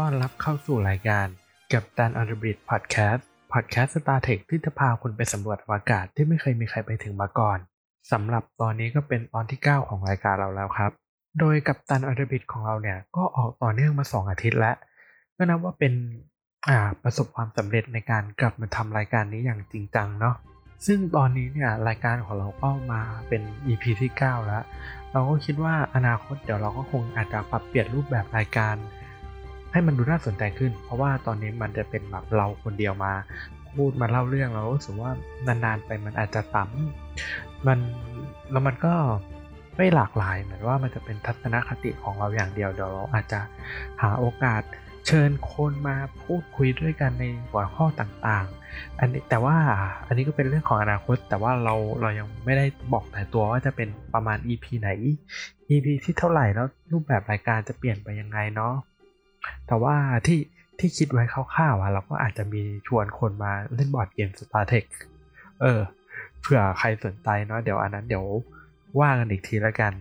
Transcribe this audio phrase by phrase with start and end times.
[0.00, 1.26] ต้อนรับเข้าสู่รายการ
[1.72, 7.58] Captain on the Bridge พอดแคสต์พอดแคสต์ Star Trek ที่จะพาคุณไปสำรวจอวกาศที่ไม่เคยมีใครไปถึงมาก่อน
[8.12, 10.90] สำหรับตอนนี้ก็เป็นตอนที่ 9 ของรายการเราแล้วครับ
[11.40, 14.76] โดย Captain on the Bridge ของเราเนี่ยก็ออกต่อเนื่องมา 2 อาทิตย์แล้ว
[15.36, 15.92] ก็นับว่าเป็น
[17.02, 20.34] ประสบความสำเร็จในการกลับมาทำรายการนี้อย่างจริงจังเนาะ
[20.86, 24.64] ซึ่งตอนนี้เนี่ยรายการของเราก็มาเป็น EP ที่ 9 แล้ว
[25.12, 28.76] เราก็คิดว่าอนาคตเดี๋ยวเราก็คงอาจจะปรับเปลี่ยนรูปแบบรายการ
[29.72, 33.12] ให้มันดูน่าสนใจขึ้น เพราะว่าตอนนี้มันจะเป็นแบบเราคนเดียวมา
[33.76, 35.10] พูดมาเล่าเรื่องเรารู้สึกว่า
[35.46, 37.78] นานๆไปมันอาจจะซ้ำมัน
[38.50, 38.94] แล้วมันก็
[39.76, 43.40] ไม่หลากหลายเหมือนว่ามันจะเป็นทัศนคติของเราอย่างเดียวเดี๋ยวเราอาจจะ
[44.02, 44.62] หาโอกาส
[45.06, 49.56] เชิญคนมาพูดคุยด้วยกันในหัวข้อต่างๆ อันนี้แต่ว่า
[50.06, 54.88] อันนี้ก็เป็นเรื่องของอนาคต แต่ว่าเราเรายังไม่ได้บอกแต่ตัวว่าจะเป็นประมาณ EP ไหน
[55.70, 58.74] EP ที่เท่าไหร่แล้วรูปแบบรายการจะเปลี่ยนไปยังไงเนาะ
[59.70, 60.40] แต่ว่าที่
[60.78, 64.86] ที่คิดไว้คร่าวๆอะเราก็อาจจะมีชวนคนมาเล่นบอร์ดเกม Star Tech
[65.60, 65.80] เออ
[66.40, 68.26] เผื่อใครสนใจเนาะเดี๋ยวอันนั้นเดี๋ยว
[69.00, 69.92] ว่ากันอีกทีแล้วกัน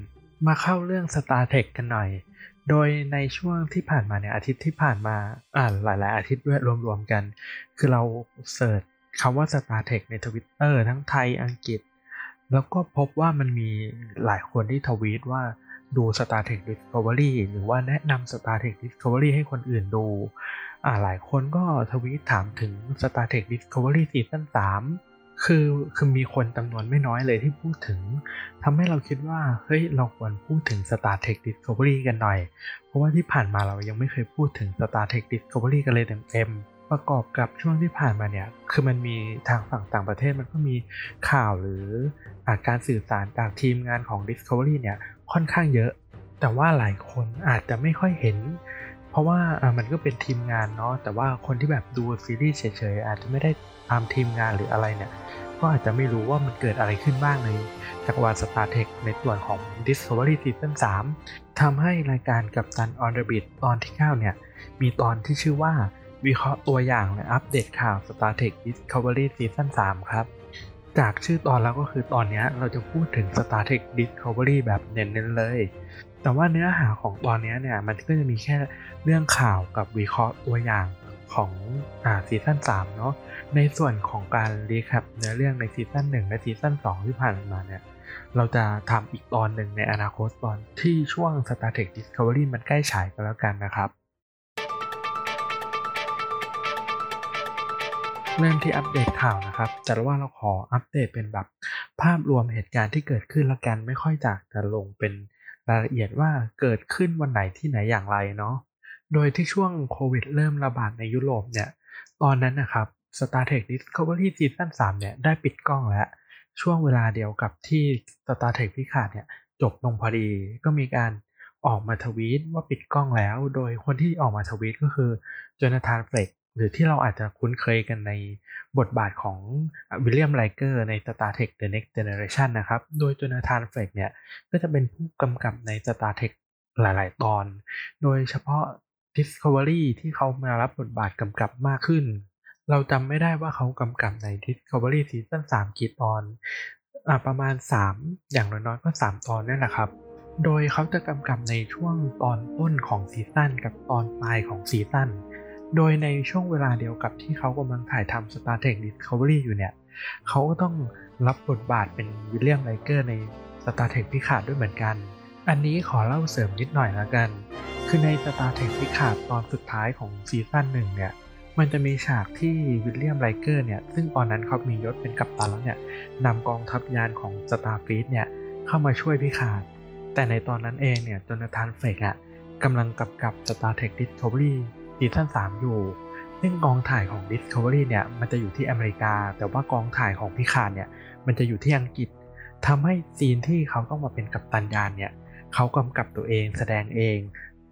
[0.47, 2.09] มาเข้าเรื่อง Star Tech กันหน่อย
[2.69, 5.15] โดยในช่วงที่ผ่านมาเนี่ยอาทิตย์ที่ผ่านมา
[5.57, 7.23] อ่าหลายๆ อาทิตย์ด้วยรวมๆกัน
[7.77, 8.01] คือเรา
[8.53, 8.81] เสิร์ช
[9.21, 11.81] คำว่า Star Tech ใน Twitter ทั้งไทยอังกฤษ
[12.51, 13.69] แล้วก็พบว่ามันมี
[14.25, 15.43] หลายคนที่ทวีตว่า
[15.97, 20.05] ดู Star Trek Discovery หรือว่าแนะนำ Star Trek Discovery ให้คนอื่นดู
[20.85, 24.43] อ่าหลายคนก็ทวีตถามถึง Star Trek Discovery ซีซั่น
[24.95, 28.01] 3คือคือมีคนจำนวนไม่น้อยเลยที่พูดถึง
[28.63, 32.39] ทำให้เราคิดว่าเฮ้ยเราควรพูดถึง Star Trek Discovery กันหน่อย
[32.85, 39.15] เพราะว่าที่ผ่านมาเรายังไม่เคยพูดถึง Star Trek Discovery กันเลยเต็มๆประกอบกับช่วงที่ผ่านมาเนี่ย คือมันมี
[39.49, 40.75] ทางฝั่งต่างประเทศมันก็มี
[41.29, 41.85] ข่าวหรือ
[42.47, 44.97] อาการสื่อสารจากทีมงานของ Discovery เนี่ย
[45.33, 45.91] ค่อนข้างเยอะ
[46.39, 48.37] แต่ว่าหลายคนอาจจะไม่ค่อยเห็น
[49.09, 49.39] เพราะว่า
[49.77, 53.51] มันก็เป็นทีมงานเนาะแต่ว่าคนที่แบบดูซีรีส์เฉยๆอาจจะไม่ได้
[53.89, 55.11] ตามทีมงานหรืออะไรเนี่ย
[55.59, 57.49] ก็อาจจะไม่รู้ว่ามันเกิดอะไรขึ้นบ้างใน
[58.05, 60.73] จักรวาล Star Trek ในส่วนของ Discovery Season
[61.15, 64.35] 3ทำให้รายการกับตัน On the Beat ตอนที่ 9 เนี่ย
[64.81, 65.73] มีตอนที่ชื่อว่า
[66.25, 70.25] วิเคราะห์ตัวอย่างและอัปเดตข่าว Star Trek Discovery Season 3 ครับ
[70.99, 75.59] จากชื่อตอนแล้วก็คือตอนนี้เราจะพูดถึง Star Trek Discovery แบบเน้นๆเลย
[76.21, 78.57] แต่ว่าเนื้อหาของตอนนี้เนี่ยมันก็จะมีแค่
[79.03, 80.87] เรื่องข่าวกับวิเคราะห์ตัวอย่าง
[81.33, 81.51] ของ
[82.05, 83.13] อ่าซีซั่น3เนาะ
[83.55, 87.81] ในส่วนของการ recap เนื้อเรื่องในซีซั่น1 และซีซั่น2 ที่ผ่านมาเนี่ย
[88.35, 93.89] เราจะทำอีกตอนหนึ่งในอนาคตตอนที่ช่วง Star Trek Discovery มันใกล้ฉายกันแล้วกันนะครับ
[98.41, 101.47] เริ่มที่อัปเดตข่าวนะครับ แต่ว่าเราขออัปเดตเป็นแบบ
[102.01, 105.13] ภาพรวมเหตุการณ์ที่เกิดขึ้นละกันไม่ค่อยอยากจะลงเป็น
[105.69, 108.55] รายละเอียดว่าเกิดขึ้นวันไหนที่ไหนอย่างไรเนาะ
[109.13, 111.69] โดยที่ช่วงโควิดเริ่มระบาดในยุโรปเนี่ย
[112.21, 116.07] ตอนนั้นนะครับ Star Trek Discovery Season 3เนี่ยได้ปิดกล้องแล้ว
[116.61, 117.83] ช่วงเวลาเดียวกับที่
[118.27, 119.27] Star Trek Picard เนี่ย
[119.61, 120.27] จบลงพอดี
[120.65, 121.11] ก็มีการ
[121.65, 125.11] ออกมาทวีตว่าปิดกล้องแล้ว โดยคนที่ออกมาทวีตก็คือ
[125.57, 126.29] Jonathan Frakes
[126.59, 128.11] หรือที่เราอาจจะคุ้นเคยกันใน
[128.79, 129.37] บทบาทของ
[130.03, 134.11] William Riker ใน Star Trek The Next Generation นะครับ โดย Jonathan Frakes เนี่ย
[134.51, 136.33] ก็จะเป็นผู้กำกับใน Star Trek
[136.81, 137.45] หลาย ๆ ตอน
[138.03, 138.63] โดยเฉพาะ
[139.17, 142.05] Discovery ที่เขามารับบทบาทกำกับมากขึ้น
[142.69, 146.21] เราจำไม่ได้ว่าเขากำกับใน Discovery Season 3กี่ตอน
[147.07, 147.55] อประมาณ
[147.93, 149.89] 3 อย่างน้อยๆก็ 3 ตอนนั่นแหละครับ
[150.43, 155.09] โดยเขาจะกำกับในช่วงตอนต้นของซีซั่นกับตอนปลายของซีซั่น
[155.75, 159.73] โดยในช่วงเวลาเดียวกับที่เขากำลังถ่ายทำ Star Trek Discovery อยู่เนี่ย
[160.27, 160.75] เขาก็ต้อง
[161.27, 163.13] รับบทบาทเป็น William Riker ใน
[163.65, 164.95] Star Trek Picard ด้วยเหมือนกัน
[165.49, 167.29] อันนี้ขอเล่าเสริมนิดหน่อยละกัน
[167.87, 171.11] คือใน Star Trek Picard ตอนสุดท้ายของซีซั่นหนึ่งเนี่ย
[171.59, 172.55] มันจะมีฉากที่
[172.85, 175.77] William Riker เนี่ยซึ่งตอนนั้นเขามียศเป็นกัปตันแล้วเนี่ย
[176.25, 178.27] นำกองทัพยานของ Starfleet เนี่ย
[178.67, 179.61] เข้ามาช่วย Picard
[180.13, 182.15] แต่ในตอนนั้นเองเนี่ย Jonathan Frakes อะ
[182.63, 184.55] กำลังกำกับ Star Trek Discovery
[184.99, 185.79] ซีซั่น3 อยู่
[186.39, 190.89] ซึ่งกองถ่ายของ Discovery เนี่ยมันจะอยู่ที่อเมริกา แต่ว่ากองถ่ายของพิคาดเนี่ย
[191.25, 192.09] มันจะอยู่ที่อังกฤษ
[192.67, 195.11] ทำให้ซีนที่เขาต้องมาเป็นกัปตันยานเนี่ย
[195.53, 197.19] เขากำกับตัวเองแสดงเอง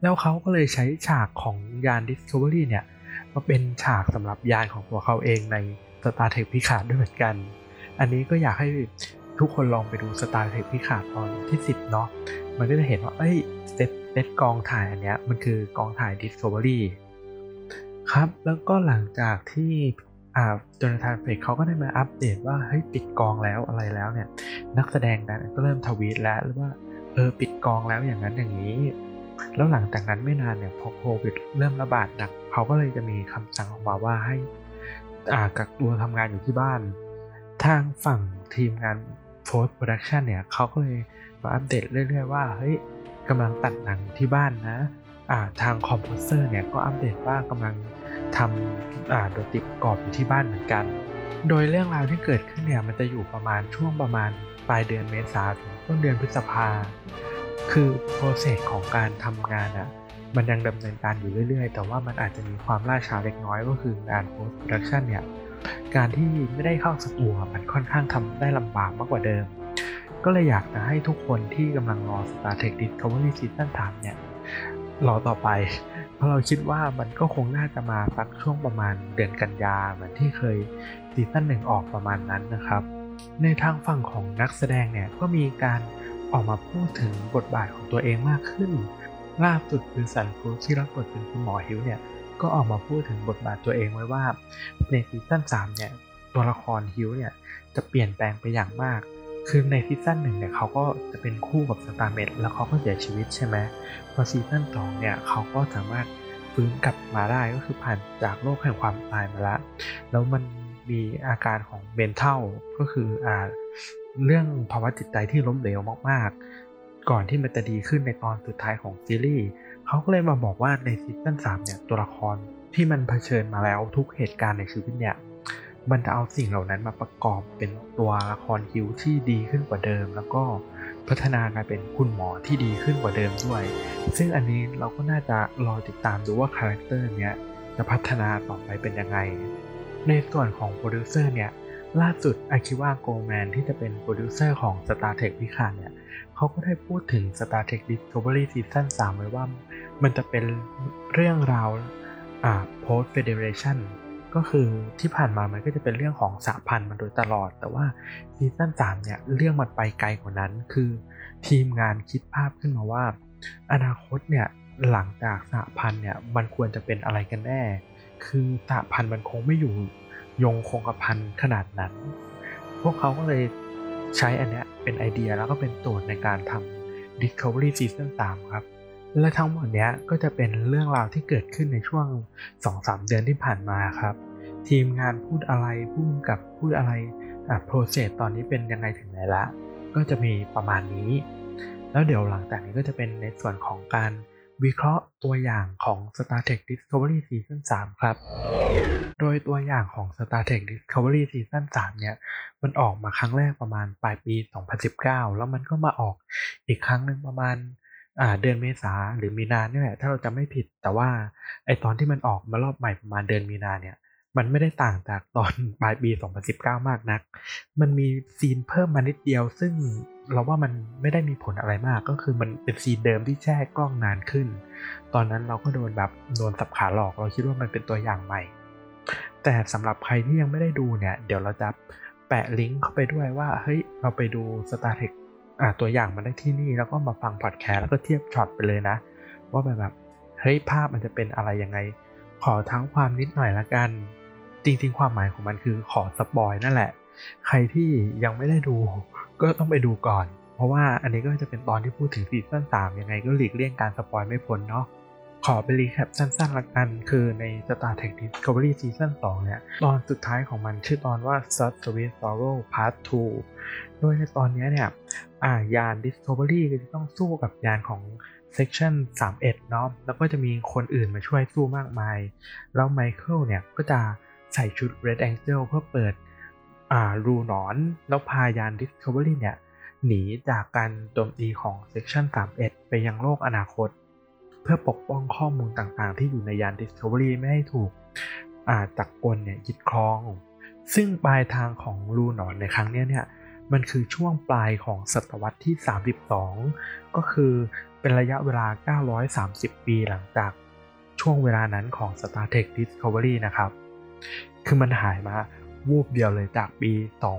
[0.01, 2.83] แล้วเขาก็เลยใช้ฉากของยาน Discovery เนี่ย
[3.33, 5.57] มาเป็นฉากสำหรับยานของตัวเขาเองใน
[6.03, 7.35] Star Trek พิคาดด้วยเหมือนกัน
[7.99, 8.67] อันนี้ก็อยากให้
[9.39, 12.07] ทุกคนลองไปดู Star Trek พิคาดตอนที่ 10 เนาะ
[12.57, 13.35] มันก็จะเห็นว่า เอ้ย
[13.73, 16.79] เซตเซตกองถ่ายอันเนี้ยมันคือกองถ่าย Discovery
[18.11, 19.73] ครับ แล้วก็หลังจากที่
[20.37, 24.27] อ่าจนาธานเฟกเขาก็ได้มาอัปเดตว่าเฮ้ยปิดกองแล้วอะไรแล้วเนี่ย
[24.77, 26.71] นักแสดงนั้นก็เริ่มทวีตแล้วว่า
[27.13, 28.77] เออปิดกองแล้วอย่างนั้นอย่างนี้
[29.55, 34.35] แล้วหลังจากนั้นไม่นานเนี่ยพอโควิดเริ่มระบาดหนักเขาก็เลยจะมีคำสั่งออกมาว่าให้
[35.33, 36.81] อ่ากักตัวทำงานอยู่ที่บ้าน
[37.65, 38.19] ทางฝั่ง
[38.55, 38.97] ทีมงาน
[39.47, 40.97] post production เนี่ยเขาก็เลย
[41.41, 42.75] มาอัปเดตเรื่อยๆว่าเฮ้ย
[43.29, 44.79] กำลังตัดหนังที่บ้านนะ
[45.31, 47.75] อ่าทาง composer เนี่ยก็อัปเดตว่ากำลัง
[48.37, 50.83] ทำอ่าดนตรีประกอบอยู่ที่บ้านเหมือนกัน
[51.49, 54.29] โดยเรื่องราวที่เกิดขึ้นเนี่ยมันจะอยู่ประมาณช่วงประมาณ
[54.69, 56.67] ปลายเดือนเมษาถึงต้นเดือนพฤษภา
[57.71, 59.89] คือ process ของการทำงานอะ่ะ
[60.35, 65.23] มันยังดำเนินการอยู่เรื่อยๆ แต่ว่ามันอาจจะมีความล่าช้าเล็กน้อยก็คืองาน post production เนี่ย
[65.95, 69.45] การที่ไม่ได้เข้าสตูมันค่อนข้างทำได้ลำบากมากกว่าเดิม
[70.23, 74.15] ก็เลยอยากจะให้ทุกคนที่กำลังรอ Star Trek Discovery Season 3เนี่ย
[75.07, 75.49] รอต่อไป
[76.17, 80.57] เพราะเราคิดว่ามันก็คงน่าจะมาสักช่วงประมาณเดือนกันยาเหมือนที่เคย
[81.13, 82.81] ซีซั่นหนึ่งออกประมาณนั้นนะครับ
[83.43, 85.81] ในทางฝั่งของนักแสดงเนี่ยก็มีการ
[86.31, 88.71] ออกมาพูดถึงบทบาทของตัวเองมากขึ้น
[89.43, 91.99] ล่าสุดคือสันครูที่รับบทเป็นคุณหมอฮิวเนี่ย
[92.41, 94.23] ก็ออกมาพูดถึงบทบาทตัวเองไว้ว่า
[94.91, 95.91] ในซีซั่น3เนี่ย
[96.33, 97.31] ตัวละครฮิวเนี่ย
[97.75, 99.01] จะเปลี่ยนแปลงไปอย่างมาก
[99.49, 103.55] คือในซีซั่นหนึ่งเนี่ยเขาก็จะเป็นคู่กับ Stamets แล้วเขาก็เสียชีวิตใช่ไหม
[104.13, 106.07] พอซีซั่นสองเนี่ยเขาก็สามารถ
[106.53, 109.59] ฟื้นกลับมาได้ก็คือผ่านจากโลกแห่งความตายมาแล้ว
[110.11, 110.43] แล้วมัน
[110.89, 112.41] มีอาการของ mental
[112.77, 113.45] ก็คืออ่า
[114.25, 115.79] เรื่องภาวะจิตใจที่ล้มเหลว
[116.09, 119.47] มากๆ ก่อนที่มันจะดีขึ้นในตอนสุดท้ายของซีรีส์
[119.87, 122.35] เขาก็เลยมาบอกว่าในซีซั่น3เนี่ยตัวละคร
[122.73, 125.15] ที่มันเผชิญมาแล้วทุกเหตุการณ์ในชีวิตเนี่ย
[125.91, 130.43] มันจะเอาสิ่งเหล่านั้นมาประกอบเป็นตัวละคร Hugh ที่ดีขึ้นกว่าเดิม แล้วก็
[131.07, 133.63] พัฒนากลายเป็นคุณหมอที่ดีขึ้นกว่าเดิมด้วย
[134.17, 137.33] ซึ่งอันนี้เราก็น่าจะรอติดตามดูว่า character เนี้ย
[137.77, 139.17] จะพัฒนาต่อไปเป็นยังไง
[140.07, 141.51] ในส่วนของโปรดิวเซอร์เนี่ย
[142.01, 145.93] ล่าสุด Akiva Goldsman ที่จะเป็นโปรดิวเซอร์ของ Star Trek Picard เนี่ย
[146.35, 149.45] เขาก็ได้พูดถึง Star Trek Discovery Season 3 ไว้ว่า
[150.03, 150.43] มันจะเป็น
[151.13, 151.69] เรื่องราว
[152.43, 153.77] อ่า post federation
[154.35, 154.67] ก็คือ
[154.99, 157.85] ที่ผ่านมามันก็จะเป็นเรื่องของสหพันธ์มาโดยตลอด แต่ว่า
[158.35, 160.89] ซีซั่น3เนี่ยเรื่องมันไปไกลกว่านั้น คือ
[161.47, 163.03] ทีมงานคิดภาพขึ้นมาว่า
[163.71, 164.47] อนาคตเนี่ย
[164.91, 167.61] หลังจากสหพันธ์เนี่ยมันควรจะเป็นอะไรกันแน่
[168.25, 169.73] คือสหพันธ์มันคงไม่อยู่
[170.43, 171.93] ยงคงกระพันขนาดนั้น
[172.81, 173.43] พวกเขาก็เลย
[174.17, 178.63] ใช้อันเนี้ยเป็นไอเดียแล้วก็เป็นโจทย์ในการทำ Discovery Season 3 ครับ
[179.19, 182.07] และทั้งหมดเนี้ยก็จะเป็นเรื่องราวที่เกิดขึ้นในช่วง
[182.57, 184.15] 2-3 เดือนที่ผ่านมาครับ
[184.67, 186.91] ทีมงานพูดอะไรพูดกับพูดอะไร
[187.49, 189.43] อะโปรเซสตอนนี้เป็นยังไงถึงไหนละ
[189.95, 191.11] ก็จะมีประมาณนี้
[191.91, 194.11] แล้วเดี๋ยวหลังจากนี้ก็จะเป็นในส่วนของการ
[194.63, 198.15] วิเคราะห์ตัวอย่างของ Star Trek Discovery Season 3 ครับ
[199.19, 202.15] โดยตัวอย่างของ Star Trek Discovery Season 3 เนี่ย
[202.61, 204.35] มันออกมาครั้งแรกประมาณปลายปี
[204.85, 206.15] 2019 แล้วมันก็มาออก
[206.67, 207.57] อีกครั้งหนึ่งประมาณ
[208.21, 211.09] อ่าเดือนเมษาหรือมีนาเนี่ยแหละถ้าเราจะไม่ผิด แต่ว่า
[211.65, 213.97] ไอตอนที่มันออกมารอบใหม่ประมาณเดือนมีนาเนี่ย
[214.37, 216.09] มันไม่ได้ต่างจากตอนปลายปี
[216.49, 217.21] 2019 มากนัก
[217.79, 218.07] มันมี
[218.39, 219.73] ซีนเพิ่มมานิดเดียว ซึ่ง
[220.33, 220.71] เราว่ามัน
[221.01, 224.47] ไม่ได้มีผลอะไรมากก็คือมันเป็นซีนเดิมที่แช่กล้องนานขึ้น
[225.13, 228.41] ตอนนั้นเราก็โดนแบบโดนสับขาหลอกเราคิดว่ามันเป็นตัวอย่างใหม่
[229.43, 231.67] แต่สำหรับใครที่ยังไม่ได้ดูเนี่ย เดี๋ยวเราจะ
[232.27, 235.13] แปะลิงก์เข้าไปด้วยว่าเฮ้ยเราไปดู Star Trek
[235.61, 238.95] อ่าตัวอย่างมาได้ที่นี่แล้วก็มาฟังพอดแคสต์แล้วก็เทียบช็อตไปเลยนะ
[239.51, 239.93] ว่าแบบ
[240.41, 241.77] เฮ้ยภาพมันจะเป็นอะไรยังไง
[242.43, 243.89] ขอทั้งความนิดหน่อยละกัน
[244.65, 246.91] จริงๆ ความหมายของมันคือขอสปอยนั่นแหละ
[247.47, 247.89] ใครที่
[248.23, 248.77] ยังไม่ได้ดู
[249.41, 254.85] ก็ต้องไปดูก่อน เพราะว่าอันนี้ก็จะเป็นตอนที่พูดถึงซีซั่น3ยังไงก็หลีกเลี่ยงการ spoil ไม่พ้นเนาะ
[255.45, 262.93] ขอไป recap สั้นๆละกัน คือใน Star Trek Discovery Season 2 เนี่ย ตอนสุดท้ายของมันชื่อตอนว่า Such Sweet Sorrow Part
[263.47, 264.89] 2 โดยในตอนนี้เนี่ย
[265.43, 268.01] อ่ายาน Discovery ก็จะต้องสู้กับยานของ
[268.57, 268.93] Section
[269.31, 272.17] 31 เนาะแล้วก็จะมีคนอื่นมาช่วยสู้มากมาย
[272.75, 273.99] แล้ว Michael เนี่ย ก็จะ
[274.53, 276.13] ใส่ชุด Red Angel เพื่อเปิด
[276.91, 277.75] อ่ารูหนอน
[278.09, 279.55] แล้วพายาน Discovery เนี่ย
[280.05, 282.25] หนีจากการโจมตีของ Section
[282.57, 283.89] 31 ไปยังโลกอนาคต
[284.61, 287.91] เพื่อปกป้องข้อมูลต่างๆ ที่อยู่ในยาน Discovery ไม่ให้ถูก
[288.69, 290.19] อ่าจักรกลเนี่ยยึดครอง
[290.95, 293.25] ซึ่งปลายทางของรูหนอนในครั้งนี้เนี่ย
[293.73, 295.75] มันคือช่วงปลายของศตวรรษที่
[296.45, 297.53] 32 ก็คือ
[298.01, 298.99] เป็นระยะเวลา
[299.47, 300.51] 930 ปีหลังจาก
[301.21, 303.71] ช่วงเวลานั้นของ Star Trek Discovery นะครับ
[304.65, 305.35] คือมันหายมา
[305.89, 306.91] วูบเดียวเลยจากปี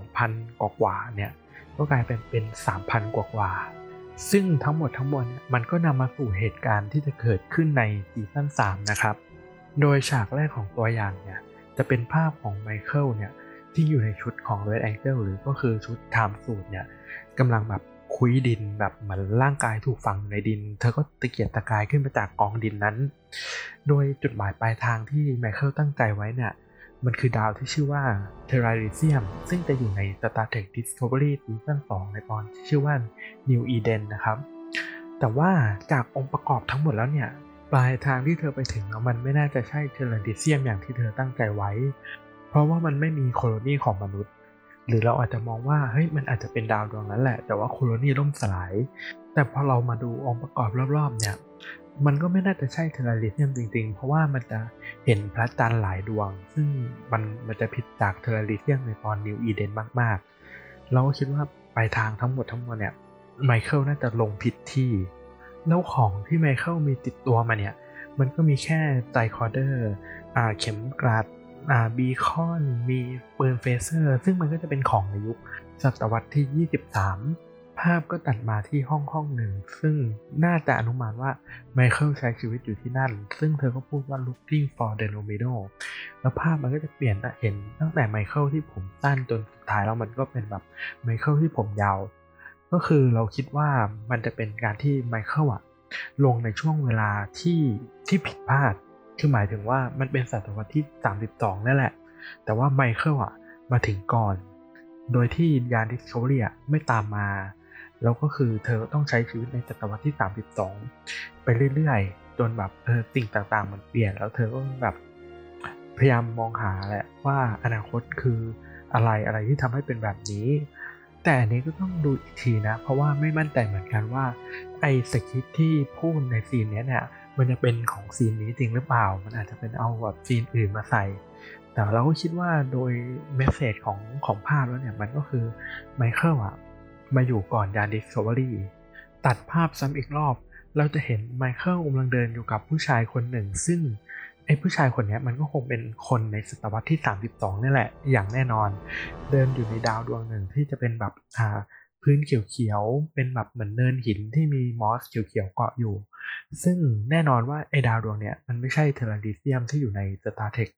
[0.09, 1.33] 2000 กว่าๆเนี่ย
[1.77, 2.45] ก็กลายเป็นเป็น
[2.81, 9.17] 3,000 กว่าๆซึ่งทั้งหมดทั้งมวลมันก็นำมาสู่เหตุการณ์ที่จะเกิดขึ้นในซีซั่น3นะครับ
[9.81, 11.41] โดยฉากแรกของตัวอย่างเนี่ย
[11.77, 13.33] จะเป็นภาพของไมเคิลเนี่ย
[13.81, 16.87] ที่อยู่ในชุดของ Red Angel หรือก็คือชุด Time Suit เนี่ย
[17.39, 17.83] กำลังแบบ
[18.17, 22.97] คคุยดินแบบเหมือนร่างกายถูกฝังในดิน เธอก็ตะเกียกตะกายขึ้นมาจากกองดินนั้น
[23.89, 26.53] โดยจุดหมายปลายทางที่ไมเคิลตั้งใจไว้เนี่ย
[27.05, 28.03] มันคือดาวที่ชื่อว่า
[28.47, 32.95] เทราริเซียมซึ่งจะอยู่ใน Star Trek Discovery ซีซั่น2ในตอนที่ชื่อว่า
[33.51, 34.39] New Eden นะครับ
[35.19, 35.51] แต่ว่า
[35.93, 37.31] จากองค์ประกอบทั้งหมดแล้วเนี่ย
[37.73, 41.71] ปลายทางที่เธอไปถึงมันไม่น่าจะใช่เทราริเซียมอย่างที่เธอตั้งใจไว้
[42.49, 44.33] เพราะว่ามันไม่มีโคโลนีของมนุษย์
[44.87, 48.73] หรือเราอาจจะมองว่าเฮ้ยมันอาจจะเป็นดาวดวงนั้นแหละ แต่ว่าโคโลนีล่มสลาย
[49.35, 51.37] แต่พอเรามาดูองค์ประกอบรอบๆเนี่ย
[52.07, 54.61] มันก็ไม่น่าจะใช่ Terralysium จริง ๆ เพราะว่ามันจะ
[55.05, 56.67] เห็นพระจันทร์หลายดวง ซึ่ง
[57.13, 62.95] มันมันจะผิดจาก Terralysium ในตอน New Eden มากๆ เราก็คิดว่าปลายทางทั้งหมดทั้งมวลเนี่ย
[63.45, 64.91] ไมเคิลน่าจะลงผิดที่
[65.69, 67.75] แล้วของที่ไมเคิลมีติดตัวมาเนี่ย
[68.19, 68.81] มันก็มีแค่
[69.13, 69.89] tricorder
[70.37, 71.27] อ่าเข็มกลัด
[71.71, 73.01] อ่า beacon มี
[73.39, 75.39] ปืน phaser ซึ่งมันก็จะเป็นของในยุค
[75.83, 79.97] ศตวรรษที่ 23 ภาพก็ตัดมาที่ห้องห้องหนึ่ง ซึ่ง
[80.45, 81.31] น่าจะอนุมานว่า
[81.75, 85.55] ไมเคิลใช้ชีวิตอยู่ที่นั่น ซึ่งเธอก็พูดว่า looking for the Nomino
[86.21, 90.63] แล้วภาพมันก็จะเปลี่ยนเห็นตั้งแต่ไมเคิลที่ผมสั้นจนสุดท้ายแล้วมันก็เป็นแบบ
[91.03, 91.99] ไมเคิลที่ผมยาว
[92.73, 93.69] ก็คือเราคิดว่า
[94.11, 95.63] มันจะเป็นการที่ไมเคิลอะ
[96.25, 97.11] ลงในช่วงเวลา
[97.41, 97.61] ที่
[98.09, 98.75] ที่ผิดพลาด
[99.19, 100.85] คือหมายถึงว่ามันเป็นศตวรรษที่
[101.25, 101.93] 32 นั่นแหละ
[102.45, 103.35] แต่ว่าไมเคิลอะ
[103.73, 104.35] มาถึงก่อน
[105.13, 107.29] โดยที่ยาน Discovery ไม่ตามมา
[108.03, 110.15] แล้วก็คือเธอต้องใช้ชีวิตในศตวรรษที่
[110.79, 114.95] 32 ไปเรื่อยๆ จนแบบเออสิ่งต่างๆ มันเปลี่ยน แล้วเธอก็แบบ
[115.99, 118.41] พยายามมองหาแหละว่าอนาคตคือ
[118.95, 120.49] อะไรอะไรที่ทำให้เป็นแบบนี้
[121.25, 124.25] แต่อันนี้ก็ต้องดูอีกทีนะ เพราะว่าไม่มั่นใจเหมือนกันว่า
[124.81, 127.05] ไอ้สคริปที่พูดในซีนนี้เนี่ย
[127.39, 131.05] มันจะเป็นของซีนนี้จริงหรือเปล่า มันอาจจะเป็นเอาแบบซีนอื่นมาใส่
[131.73, 132.93] แต่เราก็คิดว่าโดย
[133.37, 135.45] เมสเซจของของภาพแล้วเนี่ยมันก็คือ
[135.97, 136.57] ไมเคิลอะ
[137.17, 138.51] มาอยู่ก่อนยาน Discovery
[139.27, 140.35] ตัดภาพซ้ำอีกรอบ
[140.77, 143.81] เราจะเห็นไมเคิลกำลังเดินอยู่กับผู้ชายคนหนึ่ง ซึ่ง
[144.47, 146.99] ไอ้ผู้ชายคนนี้มันก็คงเป็นคนในศตวรรษที่
[147.31, 148.71] 32นี่แหละ อย่างแน่นอน
[149.31, 151.59] เดินอยู่ในดาวดวงหนึ่งที่จะเป็นแบบอ่า
[152.03, 155.95] พื้นเเขียวๆ เป็นแบบเหมือนเนินหินที่มีมอสเขียวๆเกาะอยู่
[156.63, 156.77] ซึ่ง
[157.11, 160.71] แน่นอนว่าไอ้ดาวดวงเนี้ยมันไม่ใช่ Terralysium ที่อยู่ใน Star Trek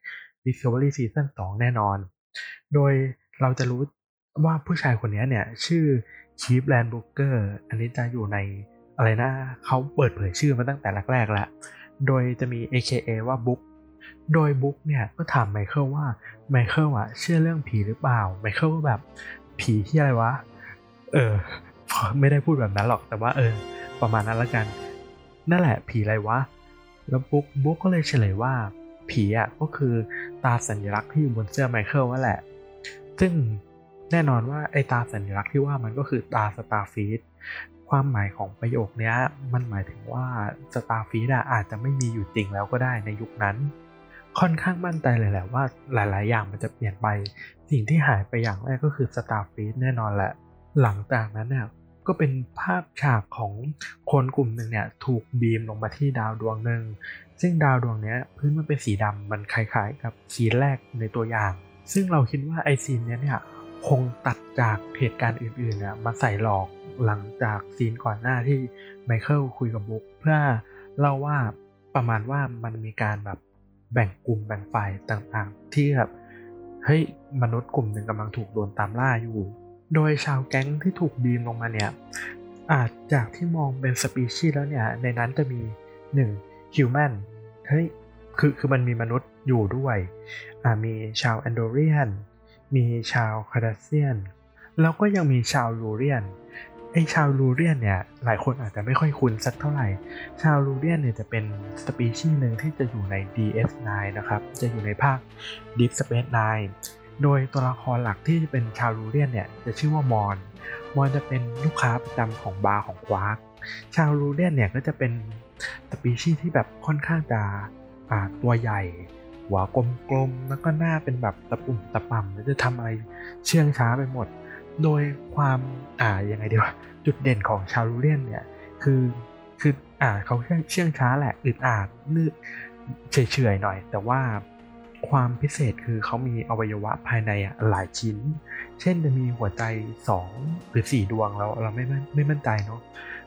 [0.44, 1.98] Discovery Season 2 แน่นอน
[2.74, 2.92] โดย
[3.40, 3.80] เราจะรู้
[4.44, 5.84] ว่าผู้ชายคนนี้เนี่ย ชื่อ
[6.40, 8.38] Cleveland Booker อันนี้จะอยู่ใน
[8.96, 9.30] อะไรนะ
[9.64, 11.48] เขาเปิดเผยชื่อมาตั้งแต่แรกๆแล้ว
[12.06, 13.60] โดยจะมี AKA ว่าบุ๊ก
[14.32, 16.06] โดยบุ๊กเนี่ยก็ถามไมเคิลว่า
[16.50, 19.00] ไมเคิลอะเชื่อเรื่องผีหรือเปล่าไมเคิลก็แบบ
[19.60, 20.32] ผีที่อะไรวะ
[21.12, 21.32] เออ
[22.20, 23.52] ไม่ได้พูดแบบนั้นหรอกแต่ว่าเออ
[24.00, 24.66] ประมาณนั้นละกัน
[25.50, 26.38] นั่นแหละผีอะไรวะ
[27.08, 28.54] แล้วบุ๊กบุ๊กก็เลยเฉลยว่า
[29.10, 29.94] ผีอะก็คือ
[30.44, 32.40] ตราสัญลักษณ์ที่อยู่บนเสื้อไมเคิลนั่นแหละ
[33.20, 33.32] ซึ่ง
[34.12, 37.20] แน่นอนว่าไอ้ตราสัญลักษณ์ที่ว่ามันก็คือตรา Starfleet
[37.88, 39.14] ความหมายของประโยคนี้
[39.52, 40.26] มันหมายถึงว่า
[40.74, 43.56] Starfleet อาจจะไม่มีอยู่จริงแล้วก็ได้ในยุคนั้น
[44.38, 45.62] ค่อนข้างมั่นใจเลยแหละว่า
[45.94, 47.06] หลาย ๆ อย่างมันจะเปลี่ยนไป
[47.70, 50.32] สิ่งที่หายไปอย่างแรกก็คือ Starfleet แน่นอนแหละ
[50.82, 51.66] หลังจากนั้นเนี่ย
[52.10, 53.52] ก็เป็นภาพฉากของ
[54.10, 56.82] คนกลุ่มหนึ่งเนี่ยถูก beam ลงมาที่ดาวดวงหนึ่ง
[57.40, 61.52] ซึ่งดาวดวงนี้พื้นมันเป็นสีดำมันคล้ายๆ กับซีนแรกในตัวอย่าง
[61.92, 63.38] ซึ่งเราคิดว่าไอ้ซีนนี้เนี่ย
[63.88, 66.66] คงตัดจากเหตุการณ์อื่นๆเนี่ยมาใส่หลอก
[67.04, 68.58] หลังจากซีนก่อนหน้าที่
[69.04, 70.38] ไมเคิลคุยกับบุ๊กเพื่อ
[70.98, 71.38] เล่าว่า
[71.94, 73.38] ประมาณว่ามันมีการแบบ
[73.92, 76.10] แบ่งกลุ่มแบ่งฝ่ายต่างๆ ที่แบบ
[76.84, 77.02] เฮ้ย
[77.42, 79.38] มนุษย์กลุ่มหนึ่งกำลังถูกโดนตามล่าอยู่
[79.94, 81.90] โดยชาวแก๊งที่ถูกบีมลงมาเนี่ย
[82.72, 85.60] อาจจากที่มองเป็นสปีชีส์แล้วเนี่ย ในนั้นจะมี
[86.18, 87.12] 1 ฮิวแมน
[87.68, 87.86] เฮ้ย
[88.38, 89.96] คือคือมันมีมนุษย์อยู่ด้วย
[90.64, 92.08] อ่ามีชาวแอนโดเรียน
[92.76, 94.16] มีชาวคาราเซียน
[94.80, 96.22] แล้วก็ยังมีชาวลูเรียน
[96.92, 99.88] ไอ้ชาว Lurian เนี่ยหลายคนอาจจะไม่ค่อยคุ้นสักเท่าไหร่
[100.42, 101.44] ชาว Lurian เนี่ยจะเป็น
[101.84, 105.18] สปีชีส์หนึ่งที่จะอยู่ใน DS9 นะครับ จะอยู่ในภาค
[105.78, 106.70] Deep Space Nine
[107.22, 110.36] โดยตัวละครหลักที่จะเป็นชาว Lurian เนี่ยจะชื่อว่า Morn
[110.96, 113.36] Morn จะเป็นลูกค้าประจำของบาร์ของควาร์ก
[113.96, 115.12] ชาว Lurian เนี่ยก็จะเป็น
[115.90, 117.40] สปีชีส์ที่แบบค่อนข้างจะ
[118.42, 118.80] ตัวใหญ่
[119.46, 119.60] หัว
[120.10, 122.90] กลมๆ แล้วก็หน้าเป็นแบบตะปุ่มตะป่ำแล้วจะทำอะไร
[123.46, 124.26] เชื่องช้าไปหมด
[124.82, 125.02] โดย
[125.34, 125.58] ความ
[126.00, 126.72] อ่ายังไงดีวะ
[127.06, 128.44] จุดเด่นของชาวลูเลียนเนี่ย
[128.82, 129.00] คือ
[129.60, 129.72] คือ
[130.02, 130.36] อ่าเขา
[130.70, 132.32] เชื่องช้าแหละอึดอาดนืด
[133.12, 133.16] เฉ
[133.52, 134.20] ยๆหน่อย แต่ว่า
[135.08, 137.30] ความพิเศษคือเขามีอวัยวะภายใน
[137.68, 138.18] หลายชิ้น
[138.80, 139.62] เช่นจะมีหัวใจ
[140.18, 142.80] 2 หรือ 4 ดวงเราเราไม่ไม่มั่นใจเนาะ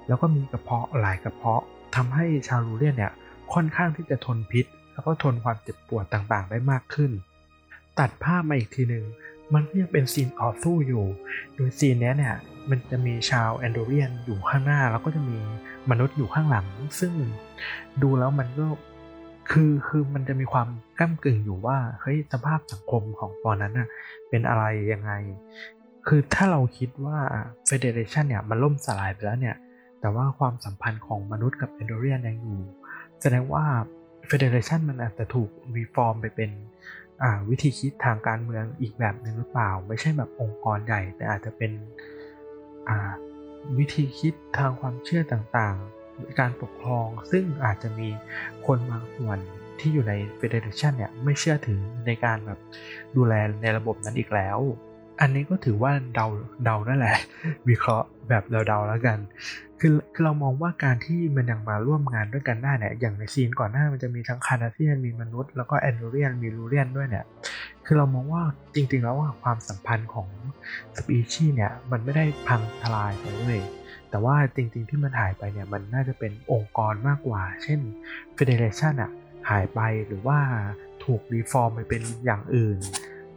[0.07, 1.61] แล้วก็มีกระเพาะหลายกระเพาะ
[1.95, 3.13] ทำให้ชาวลูเลียนเนี่ย
[3.53, 7.11] ค่อนข้างที่จะทนพิษ แล้วก็ทนความเจ็บปวดต่างๆได้มากขึ้น
[7.99, 9.05] ตัดภาพมาอีกทีหนึ่ง
[9.53, 11.05] มันก็ยังเป็นซีนต่อสู้อยู่
[11.55, 12.35] โดยซีนนี้เนี่ย
[12.69, 15.37] มันจะมีชาวแอนโดเรียนอยู่ข้างหน้า แล้วก็จะมี
[15.89, 16.65] มนุษย์อยู่ข้างหลัง
[16.99, 17.13] ซึ่ง
[18.01, 18.67] ดูแล้วมันก็
[19.51, 20.67] คือคือมันจะมีความ
[20.99, 23.87] ก้ากึ่งอยู่ว่าเฮ้ยสภาพสังคมของตอนนั้นน่ะ
[24.29, 25.11] เป็นอะไรยังไง
[26.07, 27.17] คือถ้าเราคิดว่า
[27.65, 29.55] เฟเดเรชันเนี่ยมันล่มสลายไปแล้วเนี่ย
[30.01, 32.59] แต่ว่าความสัมพันธ์ของมนุษย์กับแอนโดเรียนยังอยู่
[33.21, 33.65] แสดงว่า
[34.27, 36.51] Federation มันอาจจะถูก reform ไปเป็น
[37.49, 41.71] วิธีคิดทางการเมืองอีกแบบหนึ่งหรือเปล่า ไม่ใช่แบบองค์กรใหญ่ แต่อาจจะเป็น
[43.77, 46.02] วิธีคิดทางความเชื่อต่างๆ
[46.39, 48.09] การปกครอง ซึ่งอาจจะมี
[48.65, 49.37] คนบางส่วน
[49.79, 52.59] ที่อยู่ใน Federation เนี่ยไม่เชื่อถือในการแบบ
[53.15, 54.59] ดูแลในระบบนั้นอีกแล้ว
[55.21, 56.27] อันนี้ก็ถือว่าเดา
[56.65, 57.17] เดานั่นแหละ
[57.69, 59.17] วิเคราะห์แบบเดาๆแล้วกัน
[59.81, 67.25] คือคือเรามองว่าการที่มันยังมาร่วมงานด้วยกันได้เนี่ยอย่างในซีนก่อนหน้ามันจะมีทั้ง Cardassian มีมนุษย์แล้วก็ Andorian มี Lurian ด้วยเนี่ย
[67.85, 68.43] คือเรามองว่า
[68.75, 70.27] จริงๆแล้วว่าความสัมพันธ์ของ
[70.95, 73.61] สปีชีส์เนี่ยมันไม่ได้พังทลายไปเลย
[74.13, 77.79] แต่ว่าจริงๆที่มันหายไปเนี่ยมันน่าจะเป็นองค์กรมากกว่า เช่น
[78.33, 79.11] Federation อะ
[79.49, 80.39] หายไปหรือว่า
[81.03, 82.79] ถูก reform ไปเป็นอย่างอื่น